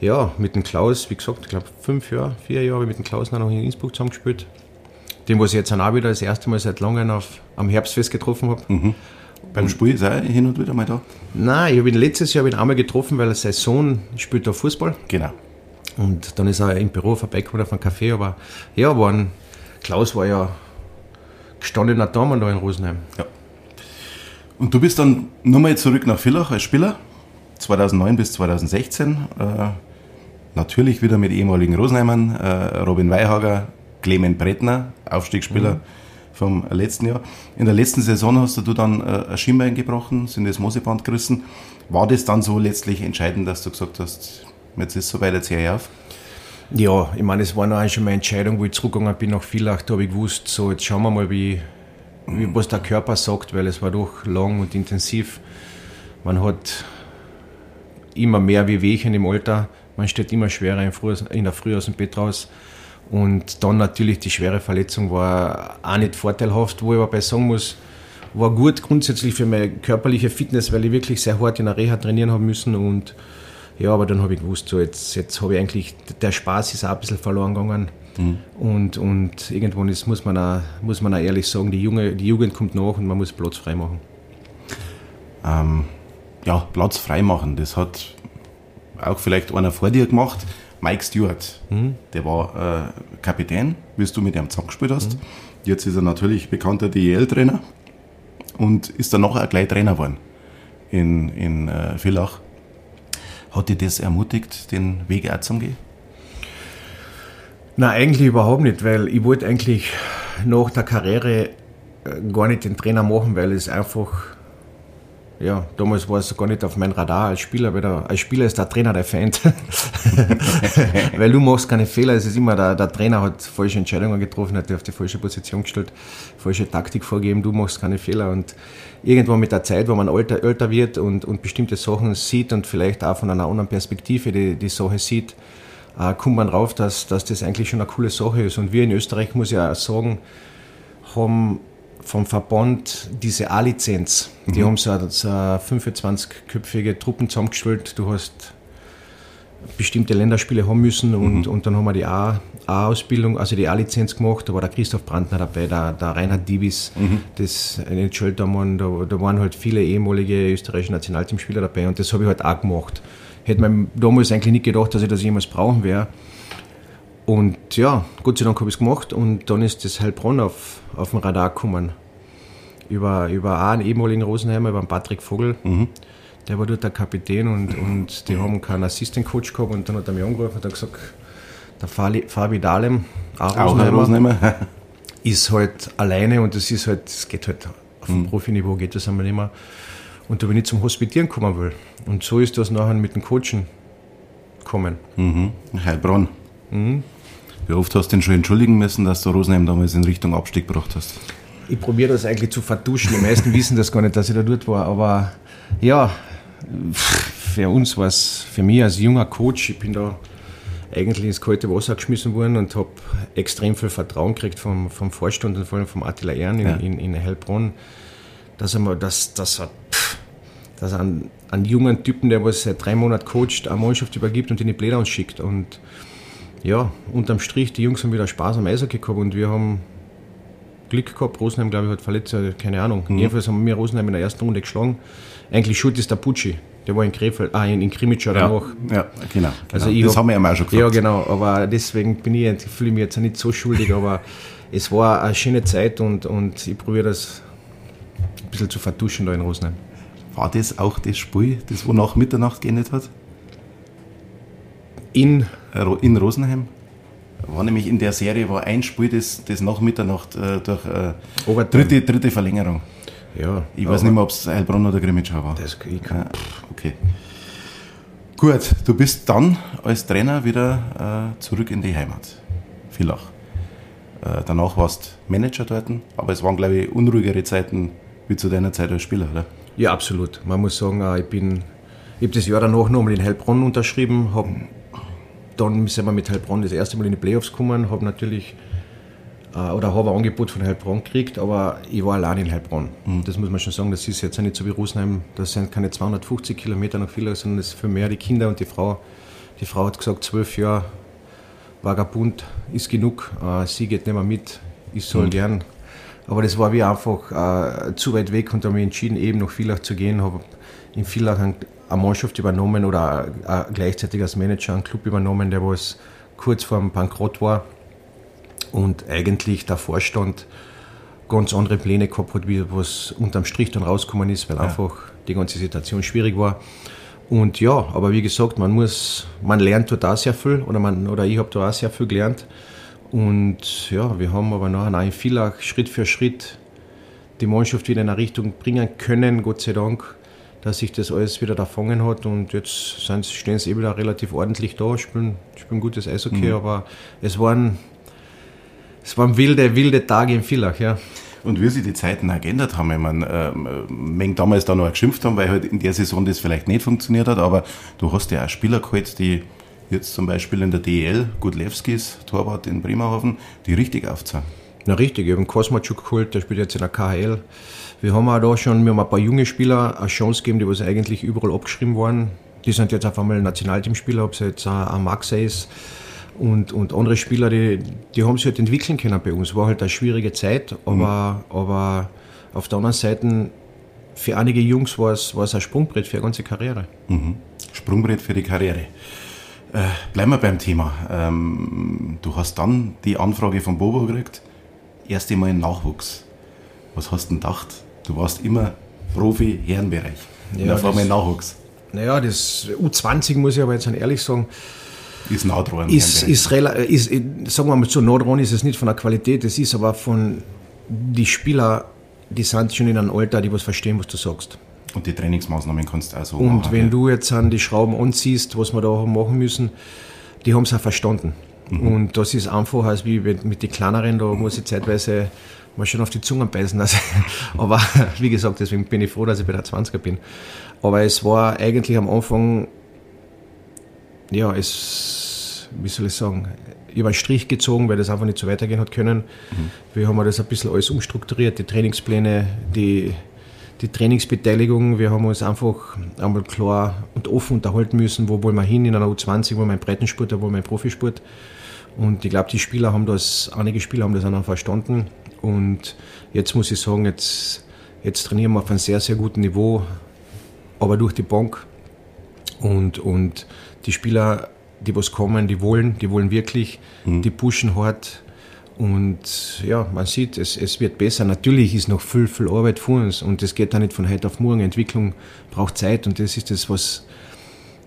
[0.00, 3.32] ja, mit dem Klaus, wie gesagt, ich glaube fünf Jahre, vier Jahre mit dem Klaus
[3.32, 4.46] noch in Innsbruck zusammengespielt
[5.28, 8.50] den, was ich jetzt auch wieder das erste Mal seit langem auf, am Herbstfest getroffen
[8.50, 8.62] habe.
[8.68, 8.94] Mhm.
[9.52, 11.00] Beim Spiel ist er hin und wieder mal da?
[11.34, 14.94] Nein, ich habe ihn letztes Jahr ihn einmal getroffen, weil sein Sohn spielt da Fußball.
[15.08, 15.32] Genau.
[15.96, 18.36] Und dann ist er im Büro vorbeigekommen auf einen Café, aber
[18.76, 19.30] ja, war ein,
[19.82, 20.48] Klaus war ja
[21.60, 22.96] gestandener Damen da in Rosenheim.
[23.16, 23.24] Ja.
[24.58, 26.96] Und du bist dann nochmal zurück nach Villach als Spieler,
[27.58, 29.16] 2009 bis 2016.
[29.38, 29.44] Äh,
[30.54, 33.68] natürlich wieder mit ehemaligen Rosenheimern, äh, Robin Weihager,
[34.02, 35.80] Clement Brettner, Aufstiegsspieler mhm.
[36.32, 37.20] vom letzten Jahr.
[37.56, 41.44] In der letzten Saison hast du dann äh, ein Schienbein gebrochen, sind das Moseband gerissen.
[41.88, 44.46] War das dann so letztlich entscheidend, dass du gesagt hast,
[44.76, 45.88] jetzt ist es soweit, jetzt höre auf?
[46.70, 49.80] Ja, ich meine, es war noch schon meine Entscheidung, wo ich zurückgegangen bin nach Villach,
[49.80, 51.62] da habe ich gewusst, so jetzt schauen wir mal, wie,
[52.26, 55.40] wie, was der Körper sagt, weil es war doch lang und intensiv.
[56.24, 56.84] Man hat
[58.14, 60.82] immer mehr wie Wehchen im Alter, man steht immer schwerer
[61.30, 62.50] in der Früh aus dem Bett raus.
[63.10, 67.76] Und dann natürlich die schwere Verletzung war auch nicht vorteilhaft, wo ich aber sagen muss,
[68.34, 71.96] war gut grundsätzlich für meine körperliche Fitness, weil ich wirklich sehr hart in der Reha
[71.96, 73.14] trainieren habe müssen und
[73.78, 76.84] ja, aber dann habe ich gewusst, so jetzt, jetzt habe ich eigentlich, der Spaß ist
[76.84, 77.90] auch ein bisschen verloren gegangen.
[78.18, 78.38] Mhm.
[78.58, 82.26] Und, und irgendwann ist, muss, man auch, muss man auch ehrlich sagen, die, Junge, die
[82.26, 84.00] Jugend kommt nach und man muss Platz frei machen.
[85.44, 85.84] Ähm,
[86.44, 88.16] ja, Platz frei machen, das hat
[89.00, 90.40] auch vielleicht einer vor dir gemacht.
[90.80, 91.96] Mike Stewart, mhm.
[92.12, 95.14] der war äh, Kapitän, wie du mit ihm zusammengespielt hast.
[95.14, 95.20] Mhm.
[95.64, 97.60] Jetzt ist er natürlich bekannter DEL-Trainer
[98.58, 100.18] und ist dann nachher auch gleich Trainer geworden
[100.90, 102.40] in, in äh, Villach.
[103.50, 105.76] Hat dich das ermutigt, den Weg auch zu gehen?
[107.76, 109.92] Nein, eigentlich überhaupt nicht, weil ich wollte eigentlich
[110.44, 111.50] nach der Karriere
[112.04, 114.36] äh, gar nicht den Trainer machen, weil es einfach,
[115.40, 118.44] ja, damals war es gar nicht auf mein Radar als Spieler, weil der, als Spieler
[118.44, 119.40] ist der Trainer der Feind.
[121.16, 124.56] weil du machst keine Fehler, es ist immer der, der Trainer hat falsche Entscheidungen getroffen,
[124.56, 125.92] hat dich auf die falsche Position gestellt,
[126.38, 128.56] falsche Taktik vorgegeben, du machst keine Fehler und
[129.04, 132.66] irgendwann mit der Zeit, wo man älter, älter wird und, und bestimmte Sachen sieht und
[132.66, 135.36] vielleicht auch von einer anderen Perspektive die, die Sache sieht,
[135.98, 138.58] äh, kommt man drauf, dass, dass das eigentlich schon eine coole Sache ist.
[138.58, 140.18] Und wir in Österreich, muss ich auch sagen,
[141.14, 141.60] haben
[142.00, 144.30] vom Verband diese A-Lizenz.
[144.46, 144.66] Die mhm.
[144.66, 147.98] haben so eine, so eine 25-köpfige Truppen zusammengestellt.
[147.98, 148.52] Du hast
[149.76, 151.52] bestimmte Länderspiele haben müssen und, mhm.
[151.52, 154.48] und dann haben wir die A-Ausbildung, also die A-Lizenz gemacht.
[154.48, 157.22] Da war der Christoph Brandner dabei, der, der Reinhard Divis, mhm.
[157.36, 162.24] das da waren, da, da waren halt viele ehemalige österreichische Nationalteamspieler dabei und das habe
[162.24, 163.02] ich halt auch gemacht.
[163.44, 166.08] Hätte man damals eigentlich nicht gedacht, dass ich das jemals brauchen werde.
[167.28, 170.80] Und ja, Gott sei Dank habe ich es gemacht und dann ist das Heilbronn auf,
[170.96, 171.92] auf den Radar gekommen.
[172.88, 175.56] Über, über einen ehemaligen Rosenheimer, über den Patrick Vogel.
[175.62, 175.88] Mhm
[176.48, 179.96] der war dort der Kapitän und, und die haben keinen Assistant Coach gehabt und dann
[179.96, 180.94] hat er mich angerufen und hat gesagt,
[181.80, 183.04] der Fabi Dahlem,
[183.38, 184.36] auch Rosenheimer, Rosenheimer.
[185.22, 187.68] ist halt alleine und das ist halt, das geht halt
[188.00, 188.26] auf dem mhm.
[188.30, 189.50] Profiniveau geht das einmal nicht mehr.
[190.28, 191.72] Und da bin ich zum Hospitieren kommen will.
[192.06, 193.66] Und so ist das nachher mit dem Coachen
[194.58, 194.96] gekommen.
[195.16, 195.52] Mhm.
[195.84, 196.28] Heilbronn.
[196.70, 197.02] Mhm.
[197.68, 200.66] Wie oft hast du denn schon entschuldigen müssen, dass du Rosenheim damals in Richtung Abstieg
[200.66, 201.20] gebracht hast?
[201.68, 203.12] Ich probiere das eigentlich zu vertuschen.
[203.14, 204.86] Die meisten wissen das gar nicht, dass ich da dort war.
[204.86, 205.32] Aber
[205.82, 206.10] ja,
[206.94, 210.18] für uns war es, für mich als junger Coach, ich bin da
[210.94, 212.88] eigentlich ins kalte Wasser geschmissen worden und habe
[213.34, 216.76] extrem viel Vertrauen gekriegt vom, vom Vorstand und vor allem vom Attila Ehren in, ja.
[216.76, 217.74] in, in Heilbronn,
[218.56, 219.70] dass er, dass, dass er,
[220.80, 224.50] dass er einen, einen, jungen Typen, der was seit drei Monaten coacht, eine Mannschaft übergibt
[224.50, 225.38] und in die Pläne schickt.
[225.38, 225.78] Und
[226.62, 229.80] ja, unterm Strich, die Jungs haben wieder Spaß am Eishockey gehabt und wir haben
[230.88, 231.40] Glück gehabt.
[231.40, 233.04] Rosenheim, glaube ich, hat verletzt, keine Ahnung.
[233.08, 233.18] Mhm.
[233.18, 234.98] Jedenfalls haben wir Rosenheim in der ersten Runde geschlagen.
[235.50, 236.56] Eigentlich schuld ist der Pucci.
[236.86, 238.62] Der war in Krefeld, ah, in, in Krimica ja, danach.
[238.90, 239.50] Ja, genau.
[239.72, 240.06] Also genau.
[240.06, 240.94] das hab, haben wir ja mal schon gefragt.
[240.94, 241.26] Ja, genau.
[241.28, 244.22] Aber deswegen bin ich, fühle ich mich jetzt nicht so schuldig, aber
[244.72, 247.42] es war eine schöne Zeit und, und ich probiere das
[248.42, 249.74] ein bisschen zu vertuschen da in Rosenheim.
[250.34, 253.10] War das auch das Spiel, das wo nach Mitternacht geendet hat?
[255.12, 255.46] In?
[256.00, 256.66] In Rosenheim?
[257.46, 261.64] war nämlich in der Serie war ein Spiel, das, das nach Mitternacht äh, durch äh,
[261.70, 262.80] dritte, dritte Verlängerung.
[263.38, 265.54] Ja, ich weiß nicht mehr, ob es Heilbronn oder Grimmitschau war.
[265.54, 266.24] Das, ich kann, ja,
[266.70, 266.94] okay.
[268.36, 272.40] Gut, du bist dann als Trainer wieder äh, zurück in die Heimat,
[272.90, 273.30] Villach.
[274.22, 277.90] Äh, danach warst du Manager dort, aber es waren, glaube ich, unruhigere Zeiten
[278.26, 279.44] wie zu deiner Zeit als Spieler, oder?
[279.76, 280.40] Ja, absolut.
[280.44, 281.62] Man muss sagen, äh, ich bin,
[282.20, 284.48] ich habe das Jahr danach nochmal in Heilbronn unterschrieben, habe
[285.60, 288.54] dann sind wir mit Heilbronn das erste Mal in die Playoffs gekommen, habe natürlich
[289.54, 292.90] äh, oder habe ein Angebot von Heilbronn gekriegt, aber ich war allein in Heilbronn.
[293.04, 293.24] Mhm.
[293.24, 295.90] Das muss man schon sagen, das ist jetzt nicht so wie Rosenheim, das sind keine
[295.90, 299.00] 250 Kilometer nach Villach, sondern das ist für mehr die Kinder und die Frau.
[299.60, 300.84] Die Frau hat gesagt, zwölf Jahre
[301.82, 304.60] Vagabund ist genug, äh, sie geht nicht mehr mit,
[304.94, 305.30] ich soll mhm.
[305.30, 305.64] gern.
[306.26, 309.38] Aber das war wie einfach äh, zu weit weg und da habe ich entschieden, eben
[309.38, 310.40] nach Villach zu gehen, habe
[310.94, 311.54] in Villach eine
[311.90, 313.28] Mannschaft übernommen oder
[313.72, 315.98] gleichzeitig als Manager einen Club übernommen, der was
[316.36, 317.64] kurz vor dem Bankrott war
[318.72, 320.46] und eigentlich der Vorstand
[321.28, 324.62] ganz andere Pläne gehabt hat, wie was unterm Strich dann rausgekommen ist, weil ja.
[324.62, 326.60] einfach die ganze Situation schwierig war.
[327.28, 331.06] Und ja, aber wie gesagt, man muss, man lernt dort auch sehr viel oder, man,
[331.08, 332.46] oder ich habe da auch sehr viel gelernt.
[333.10, 336.58] Und ja, wir haben aber nachher in Villach Schritt für Schritt
[337.40, 340.16] die Mannschaft wieder in eine Richtung bringen können, Gott sei Dank,
[340.62, 342.26] dass sich das alles wieder erfangen hat.
[342.26, 346.54] Und jetzt sind, stehen sie eh wieder relativ ordentlich da, spielen, spielen gutes Eishockey, mhm.
[346.54, 346.84] aber
[347.22, 347.78] es waren,
[349.02, 350.98] es waren wilde, wilde Tage in Villach, ja.
[351.44, 355.24] Und wie sich die Zeiten auch geändert haben, ich meine, äh, damals da noch geschimpft
[355.24, 357.64] haben, weil halt in der Saison das vielleicht nicht funktioniert hat, aber
[357.98, 359.44] du hast ja auch Spieler geholt, die
[359.88, 364.44] jetzt zum Beispiel in der DEL, Gudlewskis, Torwart in Bremerhaven, die richtig aufzahlen.
[364.88, 367.40] Na richtig, einen Kosmatschuk geholt, der spielt jetzt in der KHL.
[368.00, 370.66] Wir haben auch da schon, wir haben ein paar junge Spieler eine Chance gegeben, die
[370.66, 372.30] was eigentlich überall abgeschrieben waren.
[372.64, 375.68] Die sind jetzt auf einmal Nationalteamspieler, ob es jetzt ein Max ist
[376.38, 377.80] und, und andere Spieler, die,
[378.14, 379.54] die haben sich halt entwickeln können bei uns.
[379.54, 381.54] War halt eine schwierige Zeit, aber, mhm.
[381.54, 382.08] aber
[382.54, 383.50] auf der anderen Seite,
[384.14, 386.86] für einige Jungs war es, war es ein Sprungbrett für eine ganze Karriere.
[387.08, 387.36] Mhm.
[387.74, 388.86] Sprungbrett für die Karriere.
[389.70, 389.80] Äh,
[390.14, 390.94] bleiben wir beim Thema.
[391.10, 394.40] Ähm, du hast dann die Anfrage von Bobo gekriegt,
[395.08, 396.24] erste Mal Nachwuchs.
[396.94, 397.68] Was hast du denn gedacht?
[398.06, 398.72] Du warst immer
[399.14, 400.18] Profi, Herrenbereich.
[400.56, 401.56] Ja, auf einmal Nachwuchs.
[401.92, 404.46] Naja, das U20 muss ich aber jetzt ehrlich sagen,
[405.30, 405.90] ist nah dran.
[405.90, 407.10] Ist, ist, ist,
[407.52, 409.92] sagen wir mal so, nah dran ist es nicht von der Qualität, es ist aber
[409.92, 410.42] von
[410.88, 411.84] die Spieler,
[412.30, 414.58] die sind schon in einem Alter, die was verstehen, was du sagst.
[414.94, 416.90] Und die Trainingsmaßnahmen kannst du auch so Und machen, wenn ja.
[416.90, 419.70] du jetzt an die Schrauben anziehst, was wir da machen müssen,
[420.46, 421.34] die haben es auch verstanden.
[421.70, 421.86] Mhm.
[421.86, 425.30] Und das ist einfacher als wie mit den kleineren, da muss ich zeitweise
[425.76, 426.80] mal schon auf die Zunge beißen.
[426.80, 426.96] Also,
[427.58, 427.80] aber
[428.18, 430.18] wie gesagt, deswegen bin ich froh, dass ich bei der 20er bin.
[430.82, 432.68] Aber es war eigentlich am Anfang,
[434.30, 436.48] ja, es, wie soll ich sagen,
[436.98, 439.18] habe einen Strich gezogen, weil das einfach nicht so weitergehen hat können.
[439.50, 439.70] Mhm.
[439.94, 443.14] Wir haben das ein bisschen alles umstrukturiert, die Trainingspläne, die
[443.80, 444.98] die Trainingsbeteiligung.
[444.98, 448.96] Wir haben uns einfach einmal klar und offen unterhalten müssen, wo wollen wir hin in
[448.96, 451.22] einer U20, wo im Breitensport, wo im Profisport.
[451.98, 455.08] Und ich glaube, die Spieler haben das, einige Spieler haben das auch verstanden.
[455.42, 455.96] Und
[456.32, 457.64] jetzt muss ich sagen, jetzt,
[458.02, 459.82] jetzt trainieren wir auf einem sehr, sehr guten Niveau,
[460.80, 461.66] aber durch die Bank.
[462.60, 463.46] Und, und
[463.84, 464.48] die Spieler,
[464.80, 467.22] die was kommen, die wollen, die wollen wirklich, mhm.
[467.22, 468.22] die pushen hart
[468.78, 471.24] und ja, man sieht, es, es wird besser.
[471.24, 474.28] Natürlich ist noch viel, viel Arbeit vor uns und es geht da nicht von heute
[474.28, 474.60] auf morgen.
[474.60, 475.14] Entwicklung
[475.50, 477.04] braucht Zeit und das ist das, was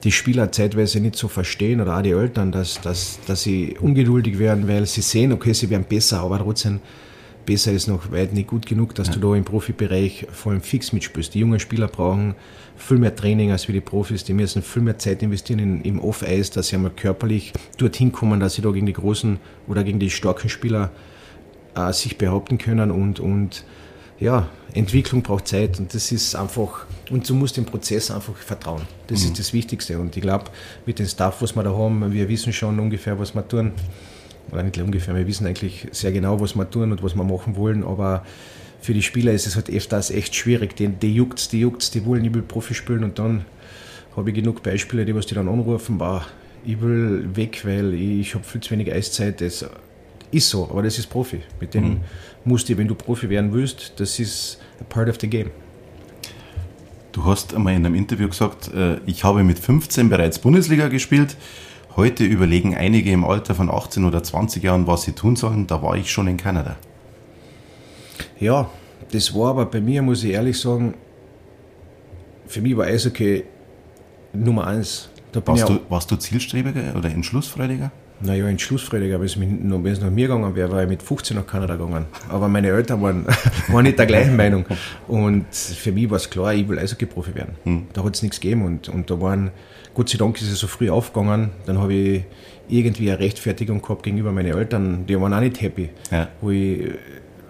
[0.03, 4.39] die Spieler zeitweise nicht so verstehen oder auch die Eltern, dass, dass, dass sie ungeduldig
[4.39, 6.79] werden, weil sie sehen, okay, sie werden besser, aber trotzdem
[7.45, 9.13] besser ist noch weit nicht gut genug, dass ja.
[9.13, 11.33] du da im Profibereich vor allem fix mitspielst.
[11.33, 12.35] Die jungen Spieler brauchen
[12.77, 14.23] viel mehr Training als wie die Profis.
[14.23, 18.39] Die müssen viel mehr Zeit investieren in, im Off-Eis, dass sie einmal körperlich dorthin kommen,
[18.39, 19.37] dass sie da gegen die großen
[19.67, 20.91] oder gegen die starken Spieler
[21.75, 23.65] äh, sich behaupten können und, und
[24.21, 28.83] ja, Entwicklung braucht Zeit und das ist einfach, und du musst dem Prozess einfach vertrauen.
[29.07, 29.31] Das mhm.
[29.31, 30.45] ist das Wichtigste und ich glaube,
[30.85, 33.73] mit dem Staff, was wir da haben, wir wissen schon ungefähr, was wir tun
[34.51, 37.57] oder nicht ungefähr, wir wissen eigentlich sehr genau, was wir tun und was wir machen
[37.57, 38.23] wollen, aber
[38.79, 40.75] für die Spieler ist es halt öfters echt schwierig.
[40.75, 43.45] Die, die juckt's, die juckt's, die wollen, ich will Profi spielen und dann
[44.15, 46.25] habe ich genug Beispiele, die was die dann anrufen, bah,
[46.65, 49.41] ich will weg, weil ich habe viel zu wenig Eiszeit.
[49.41, 49.65] Das
[50.31, 51.41] ist so, aber das ist Profi.
[51.59, 52.01] Mit dem mhm.
[52.45, 55.51] musst du, wenn du Profi werden willst, das ist a part of the game.
[57.11, 61.35] Du hast einmal in einem Interview gesagt, äh, ich habe mit 15 bereits Bundesliga gespielt.
[61.97, 65.67] Heute überlegen einige im Alter von 18 oder 20 Jahren, was sie tun sollen.
[65.67, 66.77] Da war ich schon in Kanada.
[68.39, 68.69] Ja,
[69.11, 70.93] das war aber bei mir, muss ich ehrlich sagen,
[72.47, 73.43] für mich war Eishockey
[74.33, 75.09] Nummer eins.
[75.45, 77.91] warst, du, warst du Zielstrebiger oder Entschlussfreudiger?
[78.23, 81.37] Naja, Entschlussfreudiger, wenn es, noch, wenn es nach mir gegangen wäre, war ich mit 15
[81.37, 82.05] nach Kanada gegangen.
[82.29, 83.25] Aber meine Eltern waren,
[83.69, 84.65] waren nicht der gleichen Meinung.
[85.07, 87.55] Und für mich war es klar, ich will Eishockey-Profi werden.
[87.63, 87.87] Hm.
[87.93, 88.65] Da hat es nichts gegeben.
[88.65, 89.51] Und, und da waren
[89.93, 91.51] Gott sei Dank ist es so früh aufgegangen.
[91.65, 92.23] Dann habe ich
[92.69, 95.05] irgendwie eine Rechtfertigung gehabt gegenüber meinen Eltern.
[95.05, 95.89] Die waren auch nicht happy.
[96.11, 96.29] Ja.
[96.49, 96.91] Ich,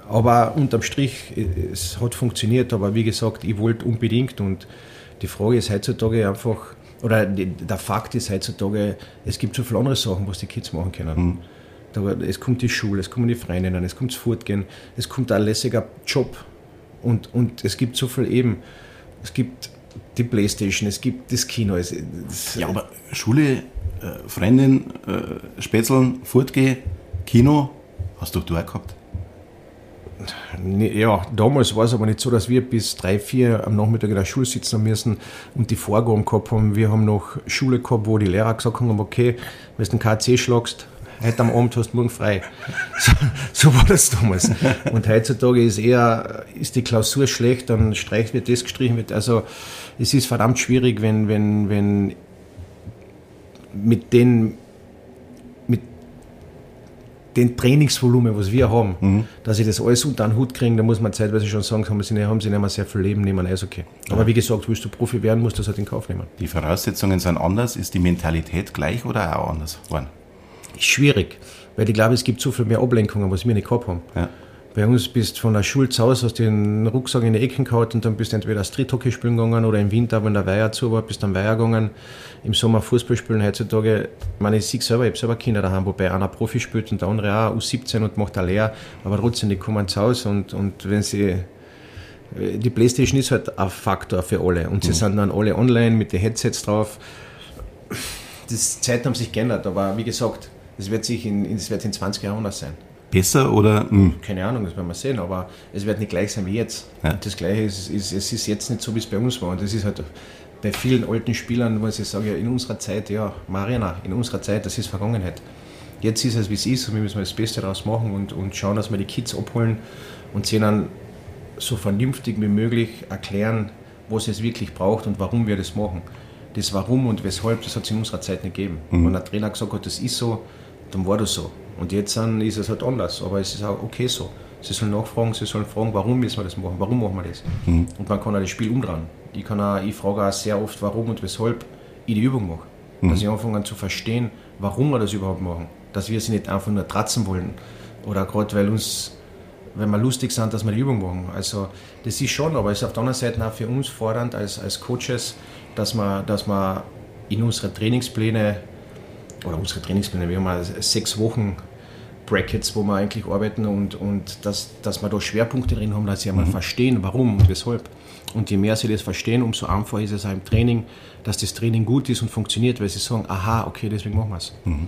[0.10, 1.34] aber unterm Strich,
[1.72, 2.74] es hat funktioniert.
[2.74, 4.42] Aber wie gesagt, ich wollte unbedingt.
[4.42, 4.68] Und
[5.22, 9.96] die Frage ist heutzutage einfach, oder der Fakt ist heutzutage, es gibt so viele andere
[9.96, 11.26] Sachen, was die Kids machen können.
[11.26, 11.38] Mhm.
[11.94, 15.32] Da, es kommt die Schule, es kommen die Freundinnen, es kommt das Fortgehen, es kommt
[15.32, 16.38] ein lässiger Job.
[17.02, 18.58] Und, und es gibt so viel eben.
[19.24, 19.70] Es gibt
[20.18, 21.76] die Playstation, es gibt das Kino.
[21.76, 23.62] Es, es ja, aber Schule, äh,
[24.28, 26.78] Freundin, äh, Spätzeln, Fortgehen,
[27.26, 27.72] Kino,
[28.20, 28.96] hast doch du auch gehabt?
[30.64, 34.16] Ja, damals war es aber nicht so, dass wir bis drei, vier am Nachmittag in
[34.16, 35.18] der Schule sitzen müssen
[35.56, 36.76] und die Vorgaben gehabt haben.
[36.76, 39.36] Wir haben noch Schule gehabt, wo die Lehrer gesagt haben, okay,
[39.78, 40.88] wenn du den KC schlagst,
[41.22, 42.42] heute am Abend hast du morgen frei.
[43.00, 43.12] So,
[43.54, 44.52] so, war das damals.
[44.92, 49.12] Und heutzutage ist eher, ist die Klausur schlecht, dann streicht wird das gestrichen wird.
[49.12, 49.44] Also
[49.98, 52.16] es ist verdammt schwierig, wenn, wenn, wenn
[53.74, 54.58] mit den
[57.36, 59.24] den Trainingsvolumen, was wir haben, mhm.
[59.44, 62.04] dass ich das alles unter den Hut kriege, da muss man zeitweise schon sagen, haben
[62.04, 63.86] sie, haben sie nicht mehr sehr viel Leben nehmen, ist okay.
[64.10, 64.28] Aber ja.
[64.28, 66.24] wie gesagt, willst du Profi werden, musst du das halt in Kauf nehmen.
[66.40, 67.76] Die Voraussetzungen sind anders.
[67.76, 70.08] Ist die Mentalität gleich oder auch anders geworden?
[70.76, 71.38] Ist schwierig,
[71.76, 74.02] weil ich glaube, es gibt so viel mehr Ablenkungen, was wir nicht gehabt haben.
[74.16, 74.30] Ja.
[74.74, 77.66] Bei uns bist du von der Schule zu Hause, hast den Rucksack in die Ecken
[77.66, 80.72] gehauen und dann bist du entweder Street-Hockey spielen gegangen oder im Winter, wenn der Weiher
[80.72, 81.90] zu war, bist du am Weiher gegangen.
[82.46, 84.08] Im Sommer Fußball spielen heutzutage.
[84.36, 87.02] Ich meine, ich sehe selber, ich habe selber Kinder daheim, wobei einer Profi spielt und
[87.02, 90.54] der andere auch U17 und macht da leer, aber trotzdem, die kommen zu Hause und,
[90.54, 91.36] und wenn sie
[92.34, 94.96] die Playstation ist halt ein Faktor für alle und sie mhm.
[94.96, 96.98] sind dann alle online mit den Headsets drauf.
[98.50, 101.92] Die Zeiten haben sich geändert, aber wie gesagt, das wird sich in, das wird in
[101.92, 102.72] 20 Jahren anders sein
[103.12, 103.84] besser oder?
[103.84, 103.90] Mh.
[103.90, 104.22] Hm?
[104.22, 106.90] Keine Ahnung, das werden wir sehen, aber es wird nicht gleich sein wie jetzt.
[107.04, 107.14] Ja.
[107.14, 109.50] Das Gleiche ist, ist, es ist jetzt nicht so, wie es bei uns war.
[109.50, 110.04] Und das ist halt
[110.62, 114.42] bei vielen alten Spielern, wo ich sage, ja, in unserer Zeit, ja, Mariana, in unserer
[114.42, 115.42] Zeit, das ist Vergangenheit.
[116.02, 118.56] Jetzt ist es, wie es ist, und wir müssen das Beste daraus machen und, und
[118.56, 119.78] schauen, dass wir die Kids abholen
[120.34, 120.88] und sie dann
[121.58, 123.72] so vernünftig wie möglich erklären,
[124.10, 126.02] was es wirklich braucht und warum wir das machen.
[126.54, 128.80] Das Warum und Weshalb, das hat es in unserer Zeit nicht gegeben.
[128.90, 129.06] Mhm.
[129.06, 130.44] Wenn der Trainer gesagt hat, das ist so,
[130.92, 131.52] dann war das so.
[131.80, 134.30] Und jetzt ist es halt anders, aber es ist auch okay so.
[134.62, 137.44] Sie sollen nachfragen, sie sollen fragen, warum müssen wir das machen, warum machen wir das.
[137.66, 137.88] Mhm.
[137.98, 139.08] Und man kann auch das Spiel umdrehen.
[139.34, 141.66] Ich, kann auch, ich frage auch sehr oft, warum und weshalb
[142.06, 142.68] ich die Übung mache.
[143.02, 143.10] Mhm.
[143.10, 144.30] Dass ich anfange zu verstehen,
[144.60, 145.68] warum wir das überhaupt machen.
[145.94, 147.56] Dass wir sie nicht einfach nur tratzen wollen.
[148.06, 149.18] Oder gerade weil uns,
[149.74, 151.30] wenn wir lustig sind, dass wir die Übung machen.
[151.34, 151.70] Also
[152.04, 154.60] das ist schon, aber es ist auf der anderen Seite auch für uns fordernd als,
[154.60, 155.36] als Coaches,
[155.74, 156.84] dass wir, dass wir
[157.30, 158.58] in unsere Trainingspläne
[159.46, 161.58] oder unsere Trainingspläne, wir haben sechs Wochen
[162.26, 166.22] Brackets, wo wir eigentlich arbeiten und, und dass, dass wir da Schwerpunkte drin haben, dass
[166.22, 166.52] sie einmal mhm.
[166.52, 167.90] verstehen, warum und weshalb.
[168.34, 170.86] Und je mehr sie das verstehen, umso einfacher ist es auch im Training,
[171.24, 174.38] dass das Training gut ist und funktioniert, weil sie sagen, aha, okay, deswegen machen wir
[174.38, 174.54] es.
[174.64, 174.88] Mhm.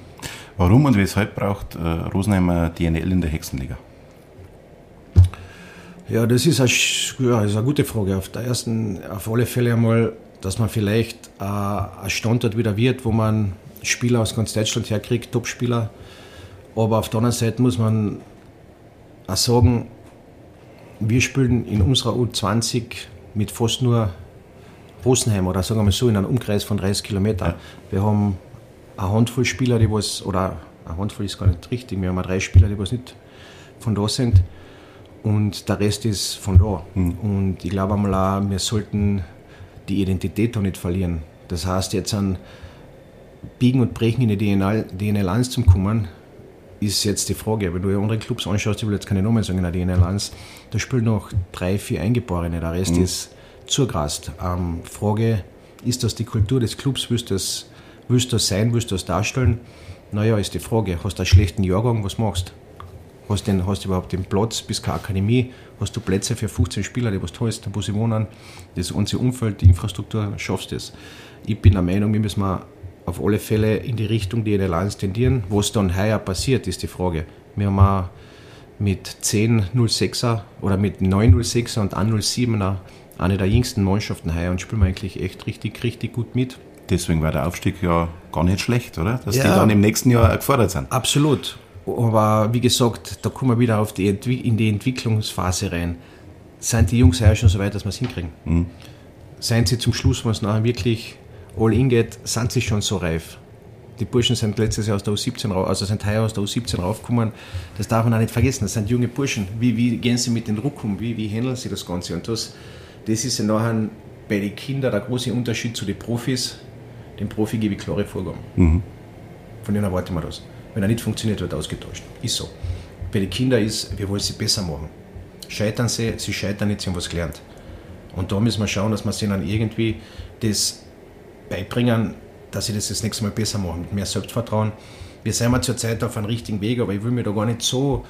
[0.57, 3.77] Warum und weshalb braucht äh, Rosenheimer DNL in der Hexenliga?
[6.07, 6.69] Ja, das ist, eine,
[7.29, 8.15] ja, das ist eine gute Frage.
[8.15, 13.03] Auf der ersten, auf alle Fälle einmal, dass man vielleicht äh, ein Standort wieder wird,
[13.03, 13.53] wo man
[13.83, 15.89] Spieler aus ganz Deutschland herkriegt, Top-Spieler,
[16.75, 18.21] aber auf der anderen Seite muss man
[19.27, 19.87] auch sagen,
[20.99, 22.83] wir spielen in unserer U20
[23.33, 24.09] mit fast nur
[25.05, 27.51] Rosenheim oder sagen wir mal so in einem Umkreis von 30 Kilometern.
[27.51, 27.55] Ja.
[27.91, 28.37] Wir haben
[28.95, 32.39] eine Handvoll Spieler, die was, oder eine Handvoll ist gar nicht richtig, wir haben drei
[32.39, 33.15] Spieler, die was nicht
[33.79, 34.41] von da sind
[35.23, 36.83] und der Rest ist von da.
[36.95, 37.11] Mhm.
[37.21, 39.23] Und ich glaube einmal auch, wir sollten
[39.89, 41.21] die Identität da nicht verlieren.
[41.47, 42.37] Das heißt, jetzt an
[43.59, 46.07] Biegen und Brechen in die DNL, DNL 1 zu kommen,
[46.79, 49.63] ist jetzt die Frage, wenn du andere Clubs anschaust, ich will jetzt keine Namen sagen,
[49.63, 50.31] in der DNL1,
[50.71, 53.03] da spielen noch drei, vier Eingeborene, der Rest mhm.
[53.03, 53.31] ist
[53.65, 54.31] zugrast.
[54.43, 55.43] Ähm, Frage,
[55.85, 57.69] ist das die Kultur des Clubs, willst du das,
[58.07, 59.59] willst du das sein, willst du das darstellen?
[60.11, 62.53] Naja, ist die Frage, hast du einen schlechten Jahrgang, was machst
[63.29, 67.09] Hast du hast überhaupt den Platz, bist keine Akademie, hast du Plätze für 15 Spieler,
[67.09, 68.27] die was tust, wo sie wohnen,
[68.75, 70.91] das ganze Umfeld, die Infrastruktur, schaffst du das.
[71.45, 72.65] Ich bin der Meinung, wir müssen mal
[73.05, 75.43] auf alle Fälle in die Richtung die Allianz tendieren.
[75.49, 77.25] Was dann heuer passiert, ist die Frage.
[77.55, 78.09] Wir haben auch
[78.79, 82.77] mit 10.06er oder mit 9.06er und 1.07er
[83.17, 86.57] eine der jüngsten Mannschaften heuer und spielen wir eigentlich echt richtig, richtig gut mit.
[86.89, 89.21] Deswegen war der Aufstieg ja gar nicht schlecht, oder?
[89.23, 90.91] Dass ja, die dann im nächsten Jahr gefordert sind.
[90.91, 91.57] Absolut.
[91.85, 95.97] Aber wie gesagt, da kommen wir wieder auf die in die Entwicklungsphase rein.
[96.59, 98.31] Sind die Jungs ja schon so weit, dass wir es hinkriegen?
[98.45, 98.65] Mhm.
[99.39, 101.17] Seien sie zum Schluss, wenn es nachher wirklich
[101.57, 103.37] All-In geht, sind sie schon so reif.
[103.99, 106.79] Die Burschen sind letztes Jahr aus der U17 raus, also sind heuer aus der U17
[106.79, 107.31] raufgekommen.
[107.77, 108.65] Das darf man auch nicht vergessen.
[108.65, 109.47] Das sind junge Burschen.
[109.59, 110.99] Wie, wie gehen sie mit den Ruck um?
[110.99, 112.15] Wie, wie handeln sie das Ganze?
[112.15, 112.55] Und das,
[113.05, 113.89] das ist ja nachher
[114.27, 116.57] bei den Kindern der große Unterschied zu den Profis.
[117.19, 118.39] Dem Profi gebe ich klare Vorgaben.
[118.55, 118.81] Mhm.
[119.61, 120.41] Von denen erwarte ich mir das.
[120.73, 122.03] Wenn er nicht funktioniert, wird er ausgetauscht.
[122.23, 122.49] Ist so.
[123.11, 124.89] Bei den Kindern ist, wir wollen sie besser machen.
[125.47, 127.41] Scheitern sie, sie scheitern nicht, sie haben was gelernt.
[128.15, 129.97] Und da müssen wir schauen, dass wir sie dann irgendwie
[130.39, 130.82] das
[131.53, 132.15] beibringen,
[132.51, 134.71] dass ich das das nächste Mal besser mache, mit mehr Selbstvertrauen.
[135.23, 137.61] Wir sind ja zurzeit auf einem richtigen Weg, aber ich will mir da gar nicht
[137.61, 138.05] so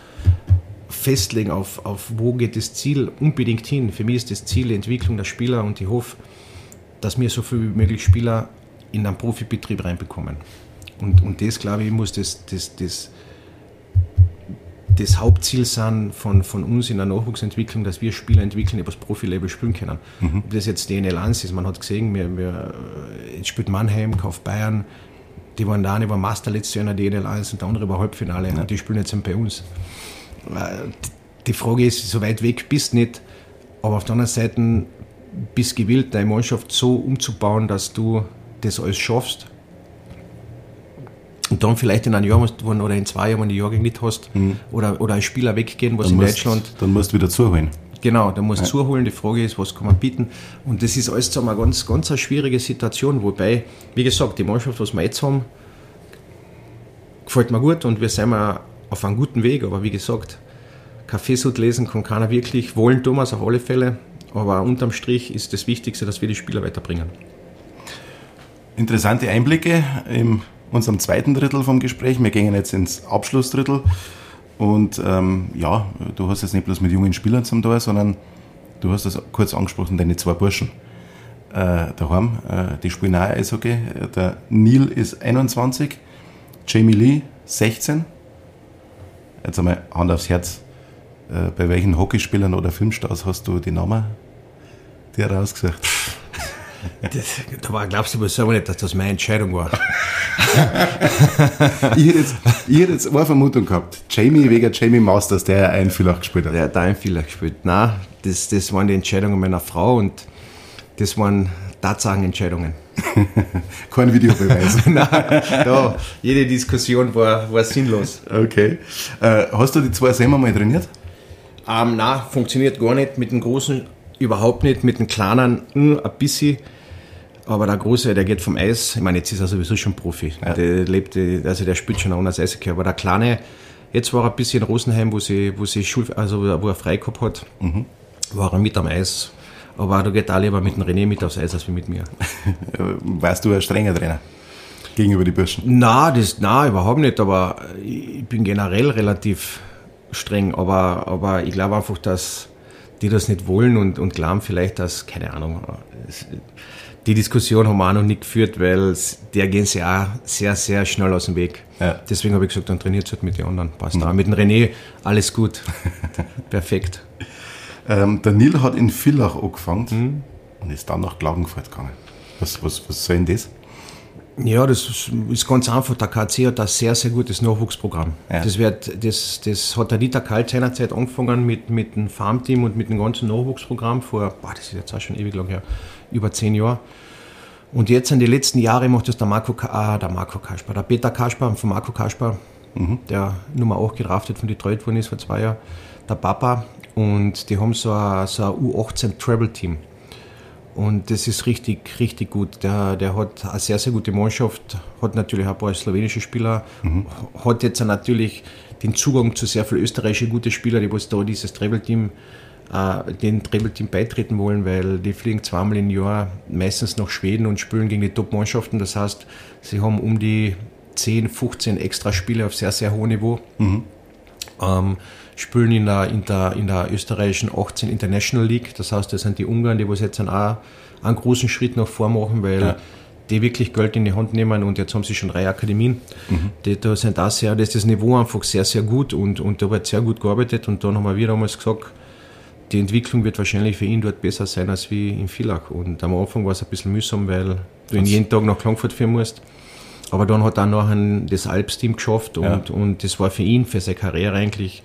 [0.90, 3.92] festlegen, auf, auf wo geht das Ziel unbedingt hin.
[3.92, 6.18] Für mich ist das Ziel die Entwicklung der Spieler und ich hoffe,
[7.02, 8.50] dass wir so viel wie möglich Spieler
[8.92, 10.38] in einen Profibetrieb reinbekommen.
[11.02, 13.10] Und, und das, glaube ich, muss das, das, das
[14.98, 18.96] das Hauptziel sein von, von uns in der Nachwuchsentwicklung, dass wir Spieler entwickeln, die das
[18.96, 19.98] Profi-Level spielen können.
[20.20, 20.40] Mhm.
[20.40, 22.74] Ob das jetzt DNL 1 ist, man hat gesehen, wir, wir,
[23.36, 24.86] jetzt spielt Mannheim, Kauf Bayern,
[25.58, 27.90] die waren da, die waren Master letztes Jahr in der DNL 1 und der andere
[27.90, 28.62] war Halbfinale ja.
[28.62, 29.64] und die spielen jetzt bei uns.
[30.54, 30.90] Äh,
[31.46, 33.22] die Frage ist, so weit weg bist du nicht,
[33.82, 34.86] aber auf der anderen Seite
[35.56, 38.24] bist gewillt, deine Mannschaft so umzubauen, dass du
[38.62, 39.48] das alles schaffst.
[41.64, 44.30] Dann vielleicht in einem Jahr musst, oder in zwei Jahren, wenn du Jahrgang nicht hast,
[44.36, 44.58] mhm.
[44.72, 46.74] oder, oder ein Spieler weggehen, was dann in musst, Deutschland.
[46.80, 47.70] Dann musst du wieder zuholen.
[48.02, 48.72] Genau, da musst du ja.
[48.72, 49.06] zuholen.
[49.06, 50.28] Die Frage ist, was kann man bieten?
[50.66, 53.24] Und das ist alles zusammen eine ganz, ganz eine schwierige Situation.
[53.24, 53.64] Wobei,
[53.96, 55.46] wie gesagt, die Mannschaft, was wir jetzt haben,
[57.26, 58.60] gefällt mir gut und wir sind mal
[58.90, 59.64] auf einem guten Weg.
[59.64, 60.38] Aber wie gesagt,
[61.08, 62.76] Kaffeesud lesen kann keiner wirklich.
[62.76, 63.98] Wollen Thomas auf alle Fälle.
[64.34, 67.10] Aber unterm Strich ist das Wichtigste, dass wir die Spieler weiterbringen.
[68.76, 69.82] Interessante Einblicke
[70.74, 72.22] unserem zweiten Drittel vom Gespräch.
[72.22, 73.82] Wir gehen jetzt ins Abschlussdrittel.
[74.58, 78.18] Und ähm, ja, du hast jetzt nicht bloß mit jungen Spielern zum Tor, sondern
[78.82, 80.70] du hast das kurz angesprochen, deine zwei Burschen
[81.54, 83.78] äh, daheim, äh, die spielen auch Eishockey.
[84.16, 85.98] Der Neil ist 21,
[86.68, 88.06] Jamie Lee 16.
[89.46, 90.62] Jetzt einmal Hand aufs Herz.
[91.30, 94.06] Äh, bei welchen Hockeyspielern oder Filmstars hast du die Namen
[95.16, 95.93] dir rausgesucht?
[97.02, 99.72] Das, da war, glaubst du aber selber nicht, dass das meine Entscheidung war.
[101.96, 102.36] ich, hätte jetzt,
[102.68, 104.02] ich hätte jetzt eine Vermutung gehabt.
[104.10, 106.54] Jamie wegen Jamie Masters, der einen Fehler gespielt hat.
[106.54, 107.56] Der hat einen Fehler gespielt.
[107.64, 110.14] Nein, das, das waren die Entscheidungen meiner Frau und
[110.98, 111.50] das waren
[111.82, 112.74] Tatsachen-Entscheidungen.
[113.92, 114.78] Kein Videobeweis.
[114.86, 118.22] Nein, da, jede Diskussion war, war sinnlos.
[118.30, 118.78] Okay.
[119.20, 120.88] Äh, hast du die zwei selber mal trainiert?
[121.68, 123.18] Ähm, nein, funktioniert gar nicht.
[123.18, 123.86] Mit dem Großen
[124.20, 126.58] überhaupt nicht, mit dem Kleinen mh, ein bisschen.
[127.46, 128.96] Aber der Große, der geht vom Eis.
[128.96, 130.34] Ich meine, jetzt ist er sowieso schon Profi.
[130.44, 130.54] Ja.
[130.54, 132.70] Der lebt, also der spielt schon anders Eishockey.
[132.70, 133.40] Aber der Kleine,
[133.92, 136.76] jetzt war er ein bisschen in Rosenheim, wo sie, wo sie Schul, also wo er
[136.76, 137.86] frei gehabt hat, mhm.
[138.34, 139.32] war er mit am Eis.
[139.78, 142.04] Aber da geht auch lieber mit dem René mit aufs Eis als mit mir.
[143.02, 144.20] Warst du ein strenger Trainer?
[144.96, 145.80] Gegenüber die Burschen?
[145.80, 147.20] Nein, das, nein, überhaupt nicht.
[147.20, 149.60] Aber ich bin generell relativ
[150.12, 150.54] streng.
[150.54, 152.50] Aber, aber ich glaube einfach, dass
[153.02, 155.62] die das nicht wollen und, und glauben vielleicht, dass, keine Ahnung,
[157.06, 158.96] die Diskussion haben wir auch noch nicht geführt, weil
[159.34, 161.64] der gehen sie auch sehr, sehr schnell aus dem Weg.
[161.80, 162.00] Ja.
[162.10, 163.72] Deswegen habe ich gesagt, dann trainiert halt mit den anderen.
[163.78, 164.04] Passt mhm.
[164.04, 164.14] auch.
[164.14, 164.70] Mit dem René
[165.04, 165.62] alles gut.
[166.50, 167.04] Perfekt.
[167.90, 170.24] Ähm, der Nil hat in Villach angefangen mhm.
[170.62, 171.92] und ist dann nach Klagenfurt gegangen.
[172.40, 173.50] Was, was, was soll denn das?
[174.38, 175.96] Ja, das ist ganz einfach.
[175.96, 178.14] Der KC hat ein sehr, sehr gutes Nachwuchsprogramm.
[178.32, 178.44] Ja.
[178.44, 182.76] Das, wird, das, das hat der Dieter Kalt seinerzeit angefangen mit, mit dem Farmteam und
[182.76, 185.62] mit dem ganzen Nachwuchsprogramm vor, boah, das ist jetzt auch schon ewig lang her,
[186.12, 186.80] über zehn Jahre.
[187.72, 190.84] Und jetzt in den letzten Jahren macht das der Marco, ah, der Marco Kasper, der
[190.84, 192.38] Peter Kasper von Marco Kasper,
[192.76, 193.00] mhm.
[193.10, 195.58] der Nummer 8 gedraftet von Detroit worden ist vor zwei Jahren,
[196.10, 196.66] der Papa.
[196.96, 199.78] Und die haben so ein, so ein U18 Travel Team.
[200.76, 202.64] Und das ist richtig, richtig gut.
[202.64, 207.06] Der, der hat eine sehr, sehr gute Mannschaft, hat natürlich ein paar slowenische Spieler, mhm.
[207.44, 208.44] hat jetzt natürlich
[208.82, 212.10] den Zugang zu sehr vielen österreichischen guten Spielern, die was da dieses Travel-Team,
[212.74, 217.60] äh, den Travel-Team beitreten wollen, weil die fliegen zweimal im Jahr meistens nach Schweden und
[217.60, 218.80] spielen gegen die Top-Mannschaften.
[218.80, 219.28] Das heißt,
[219.62, 220.56] sie haben um die
[220.96, 223.40] 10, 15 extra Spiele auf sehr, sehr hohem Niveau.
[223.60, 223.84] Mhm.
[224.62, 224.98] Ähm,
[225.36, 228.76] spielen in der, in der, in der österreichischen 18 International League.
[228.76, 230.58] Das heißt, das sind die Ungarn, die was jetzt auch
[231.02, 232.76] einen großen Schritt nach vor machen, weil ja.
[233.30, 236.02] die wirklich Geld in die Hand nehmen und jetzt haben sie schon drei Akademien.
[236.30, 236.52] Mhm.
[236.66, 239.62] Die, da sind auch sehr, da ist das Niveau einfach sehr, sehr gut und, und
[239.62, 241.86] da wird sehr gut gearbeitet und dann haben wir wieder einmal gesagt,
[242.72, 245.70] die Entwicklung wird wahrscheinlich für ihn dort besser sein als wie in Villach.
[245.70, 247.58] Und am Anfang war es ein bisschen mühsam, weil
[247.90, 249.42] du ihn jeden Tag nach Klangfurt führen musst.
[250.10, 252.76] Aber dann hat er nachher das Alps-Team geschafft und, ja.
[252.76, 254.84] und das war für ihn, für seine Karriere eigentlich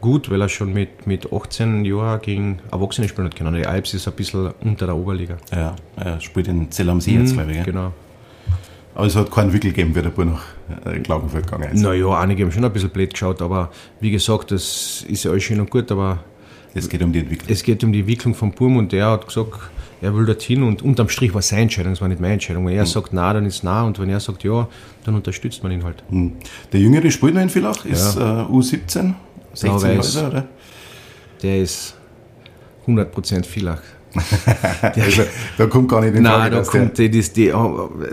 [0.00, 3.54] gut, weil er schon mit, mit 18 Jahren gegen Erwachsene spielen hat können.
[3.54, 5.36] Die Alps ist ein bisschen unter der Oberliga.
[5.54, 7.64] Ja, er spielt in Zell am See jetzt, mhm, glaube ich.
[7.64, 7.92] Genau.
[8.94, 10.42] Aber es hat keinen Wickel gegeben, wie der Bub nach
[10.86, 11.82] äh, Klagenfurt gegangen ist.
[11.82, 13.70] Naja, einige haben schon ein bisschen blöd geschaut, aber
[14.00, 16.20] wie gesagt, das ist ja alles schön und gut, aber
[16.72, 17.50] es geht um die Entwicklung.
[17.50, 19.70] Es geht um die Entwicklung vom Bum und der hat gesagt,
[20.00, 22.66] er will dorthin und unterm Strich war seine Entscheidung, das war nicht meine Entscheidung.
[22.66, 22.86] Wenn er mhm.
[22.86, 24.68] sagt na, dann ist na und wenn er sagt ja,
[25.04, 26.02] dann unterstützt man ihn halt.
[26.10, 26.32] Mhm.
[26.72, 28.42] Der Jüngere spielt noch in Villach, ist ja.
[28.42, 29.14] äh, U17,
[29.56, 30.48] 16 Jahre, oder?
[31.42, 31.94] Der ist
[32.86, 33.82] 100% Villach.
[34.82, 35.22] also,
[35.58, 37.52] da kommt gar nicht in Frage, Nein, da kommt die, die,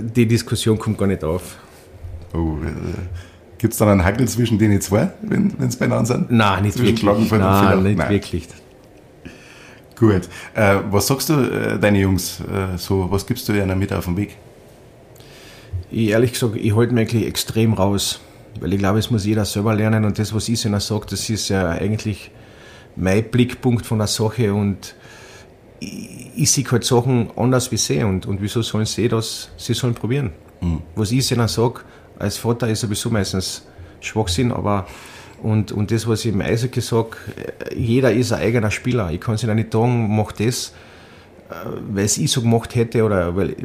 [0.02, 1.58] die, Diskussion kommt gar nicht auf.
[2.34, 2.72] Oh, äh,
[3.58, 6.32] Gibt es dann einen Hagel zwischen denen zwei, wenn es beieinander sind?
[6.32, 7.32] Nein, nicht zwischen wirklich.
[7.32, 8.10] Nein, nicht Nein.
[8.10, 8.48] wirklich.
[9.96, 10.28] Gut.
[10.54, 13.10] Äh, was sagst du äh, deine Jungs äh, so?
[13.10, 14.36] Was gibst du ihnen mit auf den Weg?
[15.92, 18.20] Ich, ehrlich gesagt, ich halte mich extrem raus.
[18.60, 21.30] Weil ich glaube, es muss jeder selber lernen und das, was ich ihnen sage, das
[21.30, 22.32] ist ja eigentlich
[22.96, 24.96] mein Blickpunkt von der Sache und
[25.80, 29.50] ich, ich sehe halt Sachen anders wie sie und, und wieso sollen sie das?
[29.58, 30.32] Sie sollen probieren.
[30.62, 30.82] Mhm.
[30.96, 31.82] Was ich ihnen sage,
[32.20, 33.66] als Vater ist sowieso meistens
[34.00, 34.88] Schwachsinn, aber
[35.42, 37.18] und, und das, was ich im Eishockey sage,
[37.76, 39.12] jeder ist ein eigener Spieler.
[39.12, 40.74] Ich kann es ihnen nicht sagen, mach das.
[41.90, 43.56] weil es ich so gemacht hätte oder weil,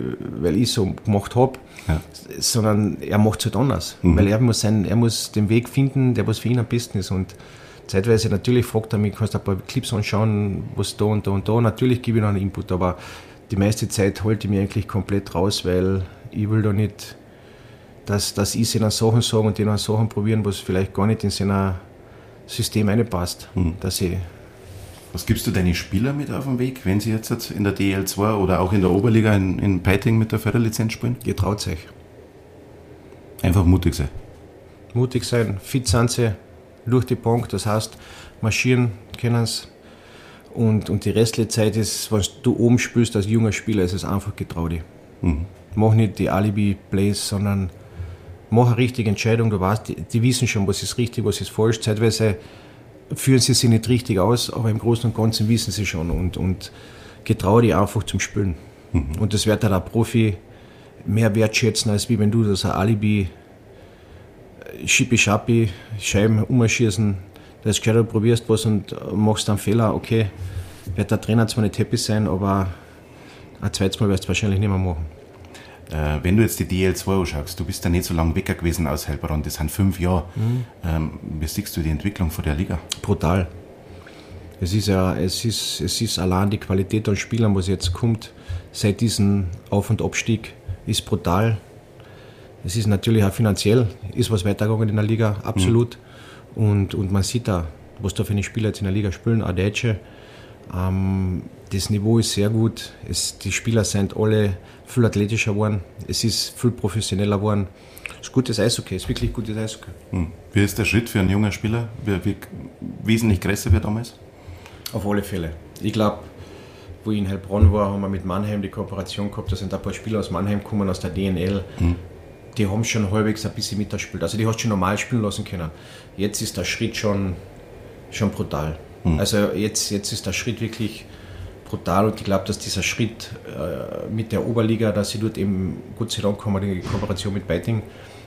[0.40, 1.58] weil ich so gemacht habe,
[1.88, 2.00] ja.
[2.38, 3.96] sondern er macht es halt anders.
[4.02, 4.16] Mhm.
[4.16, 6.98] Weil er muss, sein, er muss den Weg finden, der was für ihn am besten
[6.98, 7.10] ist.
[7.10, 7.34] Und
[7.86, 11.32] zeitweise natürlich fragt er mich, kannst du ein paar Clips anschauen, was da und da
[11.32, 11.60] und da.
[11.60, 12.98] Natürlich gebe ich noch einen Input, aber
[13.50, 17.16] die meiste Zeit halte ich mich eigentlich komplett raus, weil ich will da nicht,
[18.06, 21.30] dass, dass ich seine Sachen sagen und denen Sachen probieren, was vielleicht gar nicht in
[21.30, 21.74] sein
[22.46, 23.48] System reinpasst.
[23.54, 23.74] Mhm.
[23.80, 24.16] Dass ich
[25.12, 28.34] was gibst du deinen Spieler mit auf den Weg, wenn sie jetzt in der DL2
[28.34, 31.16] oder auch in der Oberliga in, in Peiting mit der Förderlizenz spielen?
[31.24, 31.78] Getraut sich.
[33.42, 34.08] Einfach mutig sein.
[34.94, 36.32] Mutig sein, fit sind sie,
[36.86, 37.96] durch die Bank, das heißt,
[38.40, 39.68] marschieren können sie.
[40.54, 44.04] Und, und die restliche Zeit ist, wenn du oben spielst als junger Spieler, ist es
[44.04, 44.72] einfach getraut.
[45.22, 45.44] Mhm.
[45.74, 47.70] Mach nicht die Alibi-Plays, sondern
[48.50, 49.50] mach eine richtige Entscheidung.
[49.50, 51.80] Du weißt, die, die, wissen schon, was ist richtig, was ist falsch.
[51.80, 52.38] Zeitweise
[53.14, 56.36] führen sie sich nicht richtig aus, aber im Großen und Ganzen wissen sie schon und,
[56.36, 56.72] und
[57.24, 58.54] getraue dich einfach zum Spielen.
[58.92, 59.12] Mhm.
[59.20, 60.36] Und das wird der Profi
[61.06, 63.28] mehr wertschätzen, als wie wenn du das Alibi
[64.84, 67.16] Schippi-Schappi, Scheiben umschießen,
[67.64, 70.30] das gescheiter probierst was und machst einen Fehler, okay,
[70.94, 72.68] wird der Trainer zwar nicht happy sein, aber
[73.60, 75.17] ein zweites Mal wirst du wahrscheinlich nicht mehr machen.
[75.90, 78.86] Äh, wenn du jetzt die DL2 anschaust, du bist ja nicht so lange weg gewesen
[78.86, 80.24] aus Heilbronn, das sind fünf Jahre.
[80.34, 80.64] Mhm.
[80.84, 81.10] Ähm,
[81.40, 82.78] wie siehst du die Entwicklung von der Liga?
[83.00, 83.48] Brutal.
[84.60, 88.32] Es ist ja, es ist, es ist allein die Qualität an Spielern, was jetzt kommt,
[88.72, 90.52] seit diesem Auf- und Abstieg,
[90.86, 91.58] ist brutal.
[92.64, 95.96] Es ist natürlich auch finanziell, ist was weitergegangen in der Liga, absolut.
[96.54, 96.62] Mhm.
[96.64, 97.66] Und, und man sieht da,
[98.00, 100.00] was da für eine Spieler jetzt in der Liga spielen, auch Deutsche.
[100.74, 102.92] Ähm, das Niveau ist sehr gut.
[103.08, 104.56] Es, die Spieler sind alle
[104.88, 105.82] viel athletischer geworden.
[106.08, 107.68] Es ist viel professioneller geworden.
[108.20, 109.90] Es ist gutes Eishockey, es ist wirklich gutes Eishockey.
[110.10, 110.32] Hm.
[110.52, 111.88] Wie ist der Schritt für einen jungen Spieler?
[112.04, 112.36] Wie, wie
[113.04, 114.14] wesentlich größer wird damals?
[114.92, 115.52] Auf alle Fälle.
[115.82, 116.20] Ich glaube,
[117.04, 119.52] wo ich in Heilbronn war, haben wir mit Mannheim die Kooperation gehabt.
[119.52, 121.64] Da sind ein paar Spieler aus Mannheim gekommen, aus der DNL.
[121.78, 121.94] Hm.
[122.56, 124.22] Die haben schon halbwegs ein bisschen mitgespielt.
[124.22, 125.70] Also die hast du schon normal spielen lassen können.
[126.16, 127.34] Jetzt ist der Schritt schon,
[128.10, 128.78] schon brutal.
[129.04, 129.20] Hm.
[129.20, 131.04] Also jetzt, jetzt ist der Schritt wirklich
[131.68, 135.82] brutal und ich glaube, dass dieser Schritt äh, mit der Oberliga, dass sie dort eben,
[135.98, 137.82] Gott sei Dank haben wir die Kooperation mit Beiting,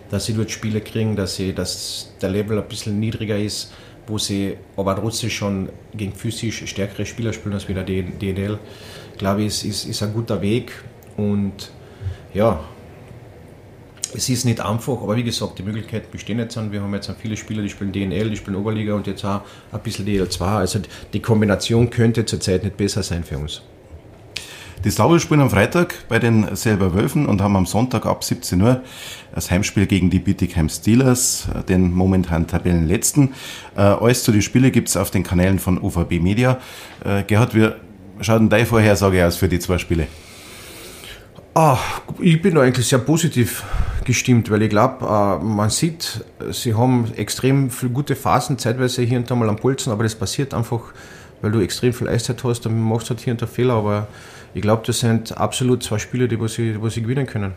[0.10, 3.74] dass sie dort Spiele kriegen, dass, sie, dass der Level ein bisschen niedriger ist,
[4.08, 8.60] wo sie aber trotzdem schon gegen physisch stärkere Spieler spielen als wieder DNL,
[9.18, 10.72] glaube ich, ist, ist, ist ein guter Weg.
[11.18, 11.72] Und
[12.34, 12.60] ja,
[14.16, 16.58] es ist nicht einfach, aber wie gesagt, die Möglichkeiten bestehen jetzt.
[16.72, 19.42] Wir haben jetzt viele Spieler, die spielen DNL, die spielen Oberliga und jetzt auch
[19.72, 20.42] ein bisschen DL2.
[20.42, 20.80] Also
[21.14, 23.62] die Kombination könnte zurzeit nicht besser sein für uns.
[24.84, 28.60] Die Slauer spielen am Freitag bei den Selber Wölfen und haben am Sonntag ab 17
[28.62, 28.82] Uhr
[29.36, 33.34] das Heimspiel gegen die Bietigheim Steelers, den momentan Tabellenletzten.
[33.76, 36.60] Äh, alles zu den Spielen gibt es auf den Kanälen von UVB Media.
[37.06, 37.70] Äh, Gerhard, wie
[38.22, 40.08] schaut denn deine Vorhersage aus für die zwei Spiele?
[41.54, 41.78] Ah,
[42.20, 43.64] ich bin eigentlich sehr positiv
[44.06, 49.20] gestimmt, weil ich glaube, äh, man sieht, sie haben extrem viele gute Phasen, zeitweise hier
[49.20, 50.80] und da mal am Pulsen, aber das passiert einfach,
[51.42, 54.08] weil du extrem viel Eiszeit hast, dann machst du halt hier und da Fehler, aber
[54.54, 57.54] ich glaube, das sind absolut zwei Spiele, die was sie, die was sie gewinnen können.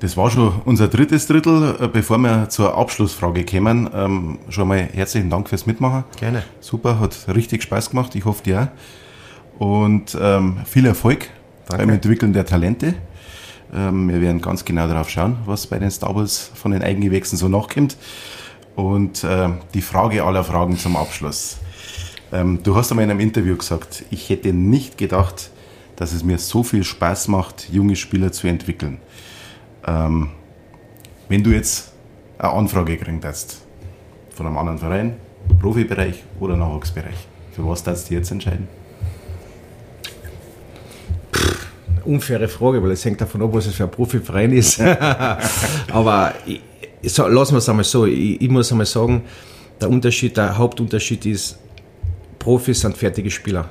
[0.00, 1.76] Das war schon unser drittes Drittel.
[1.78, 6.04] Äh, bevor wir zur Abschlussfrage kommen, ähm, schon mal herzlichen Dank fürs Mitmachen.
[6.18, 6.42] Gerne.
[6.60, 8.14] Super, hat richtig Spaß gemacht.
[8.14, 8.70] Ich hoffe, dir
[9.58, 9.66] auch.
[9.66, 11.28] Und ähm, viel Erfolg
[11.70, 11.86] Danke.
[11.86, 12.94] beim Entwickeln der Talente.
[13.72, 17.38] Ähm, wir werden ganz genau darauf schauen, was bei den Star Wars von den Eigengewächsen
[17.38, 17.96] so nachkommt.
[18.74, 21.58] Und äh, die Frage aller Fragen zum Abschluss.
[22.32, 25.50] Ähm, du hast einmal in einem Interview gesagt, ich hätte nicht gedacht,
[25.96, 28.98] dass es mir so viel Spaß macht, junge Spieler zu entwickeln.
[29.86, 30.30] Ähm,
[31.28, 31.92] wenn du jetzt
[32.38, 33.62] eine Anfrage gekriegt hast
[34.34, 35.16] von einem anderen Verein,
[35.60, 38.79] Profibereich oder Nachwuchsbereich, für was darfst du jetzt entscheiden?
[42.04, 44.80] Unfaire Frage, weil es hängt davon ab, was es für ein Profiverein ist.
[45.92, 46.60] Aber ich,
[47.12, 48.06] so, lassen wir es einmal so.
[48.06, 49.22] Ich, ich, muss einmal sagen,
[49.80, 51.58] der Unterschied, der Hauptunterschied ist,
[52.38, 53.68] Profis sind fertige Spieler.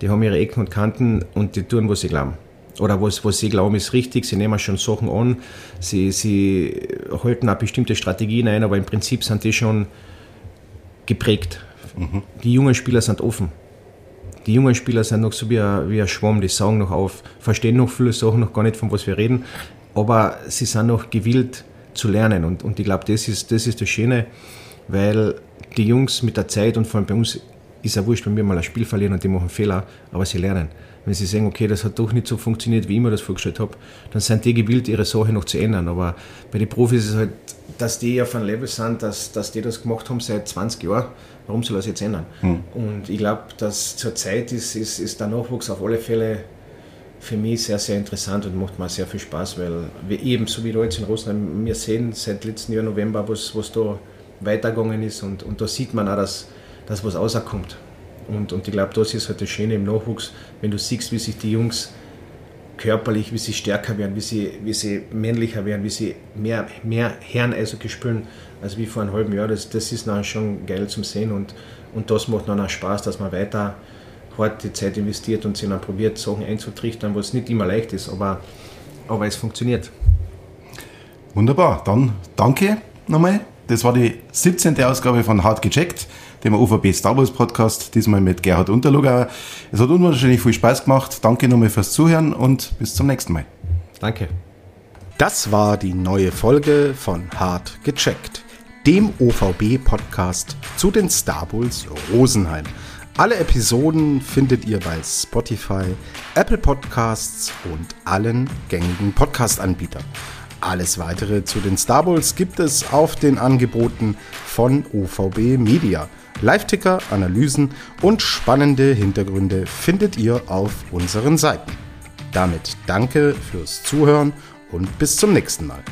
[0.00, 2.34] Die haben ihre Ecken und Kanten und die tun, was sie glauben.
[2.78, 4.26] Oder was, was sie glauben, ist richtig.
[4.26, 5.38] Sie nehmen schon Sachen an.
[5.80, 6.88] Sie, sie
[7.24, 9.86] halten auch bestimmte Strategien ein, aber im Prinzip sind die schon
[11.06, 11.64] geprägt.
[11.96, 12.22] Mhm.
[12.42, 13.50] Die jungen Spieler sind offen
[14.46, 17.22] die jungen Spieler sind noch so wie ein, wie ein Schwamm, die sagen noch auf,
[17.40, 19.44] verstehen noch viele Sachen noch gar nicht, von was wir reden,
[19.94, 22.44] aber sie sind noch gewillt zu lernen.
[22.44, 24.26] Und, und ich glaube, das ist, das ist das Schöne,
[24.88, 25.34] weil
[25.76, 27.40] die Jungs mit der Zeit und vor allem bei uns
[27.86, 30.38] ist ja wurscht, wenn wir mal ein Spiel verlieren und die machen Fehler, aber sie
[30.38, 30.68] lernen.
[31.04, 33.60] Wenn sie sehen, okay, das hat doch nicht so funktioniert, wie ich mir das vorgestellt
[33.60, 33.76] habe,
[34.10, 35.86] dann sind die gewillt, ihre Sache noch zu ändern.
[35.88, 36.16] Aber
[36.50, 37.30] bei den Profis ist es halt,
[37.78, 41.06] dass die auf einem Level sind, dass, dass die das gemacht haben seit 20 Jahren.
[41.46, 42.26] Warum soll das jetzt ändern?
[42.40, 42.60] Hm.
[42.74, 46.40] Und ich glaube, dass zur Zeit ist, ist, ist der Nachwuchs auf alle Fälle
[47.20, 50.62] für mich sehr, sehr interessant und macht mir sehr viel Spaß, weil wir eben, so
[50.64, 53.98] wie da jetzt in Rosenheim, wir sehen seit letztem Jahr November, was, was da
[54.40, 56.46] weitergegangen ist und, und da sieht man auch, dass,
[56.86, 57.76] dass was rauskommt.
[58.28, 61.18] Und, und ich glaube, das ist halt das Schöne im Nachwuchs, wenn du siehst, wie
[61.18, 61.92] sich die Jungs
[62.76, 67.14] körperlich, wie sie stärker werden, wie sie, wie sie männlicher werden, wie sie mehr, mehr
[67.20, 68.26] Herren-Eishockey spielen,
[68.62, 69.48] als wie vor einem halben Jahr.
[69.48, 71.54] Das, das ist dann schon geil zum Sehen und,
[71.94, 73.76] und das macht dann auch Spaß, dass man weiter
[74.36, 78.08] hart die Zeit investiert und sich dann probiert, Sachen einzutrichtern, was nicht immer leicht ist,
[78.08, 78.40] aber,
[79.08, 79.90] aber es funktioniert.
[81.34, 83.40] Wunderbar, dann danke nochmal.
[83.68, 84.80] Das war die 17.
[84.84, 86.06] Ausgabe von Hart gecheckt
[86.46, 89.28] dem UVB Star Wars Podcast, diesmal mit Gerhard Unterlugauer.
[89.72, 91.18] Es hat unwahrscheinlich viel Spaß gemacht.
[91.24, 93.44] Danke nochmal fürs Zuhören und bis zum nächsten Mal.
[93.98, 94.28] Danke.
[95.18, 98.44] Das war die neue Folge von Hart gecheckt,
[98.86, 102.64] dem OVB Podcast zu den Star Bulls Rosenheim.
[103.16, 105.84] Alle Episoden findet ihr bei Spotify,
[106.36, 110.04] Apple Podcasts und allen gängigen Podcast-Anbietern.
[110.60, 116.08] Alles weitere zu den Star Bulls gibt es auf den Angeboten von OVB Media.
[116.42, 117.70] Live-Ticker, Analysen
[118.02, 121.72] und spannende Hintergründe findet ihr auf unseren Seiten.
[122.32, 124.32] Damit danke fürs Zuhören
[124.70, 125.82] und bis zum nächsten Mal.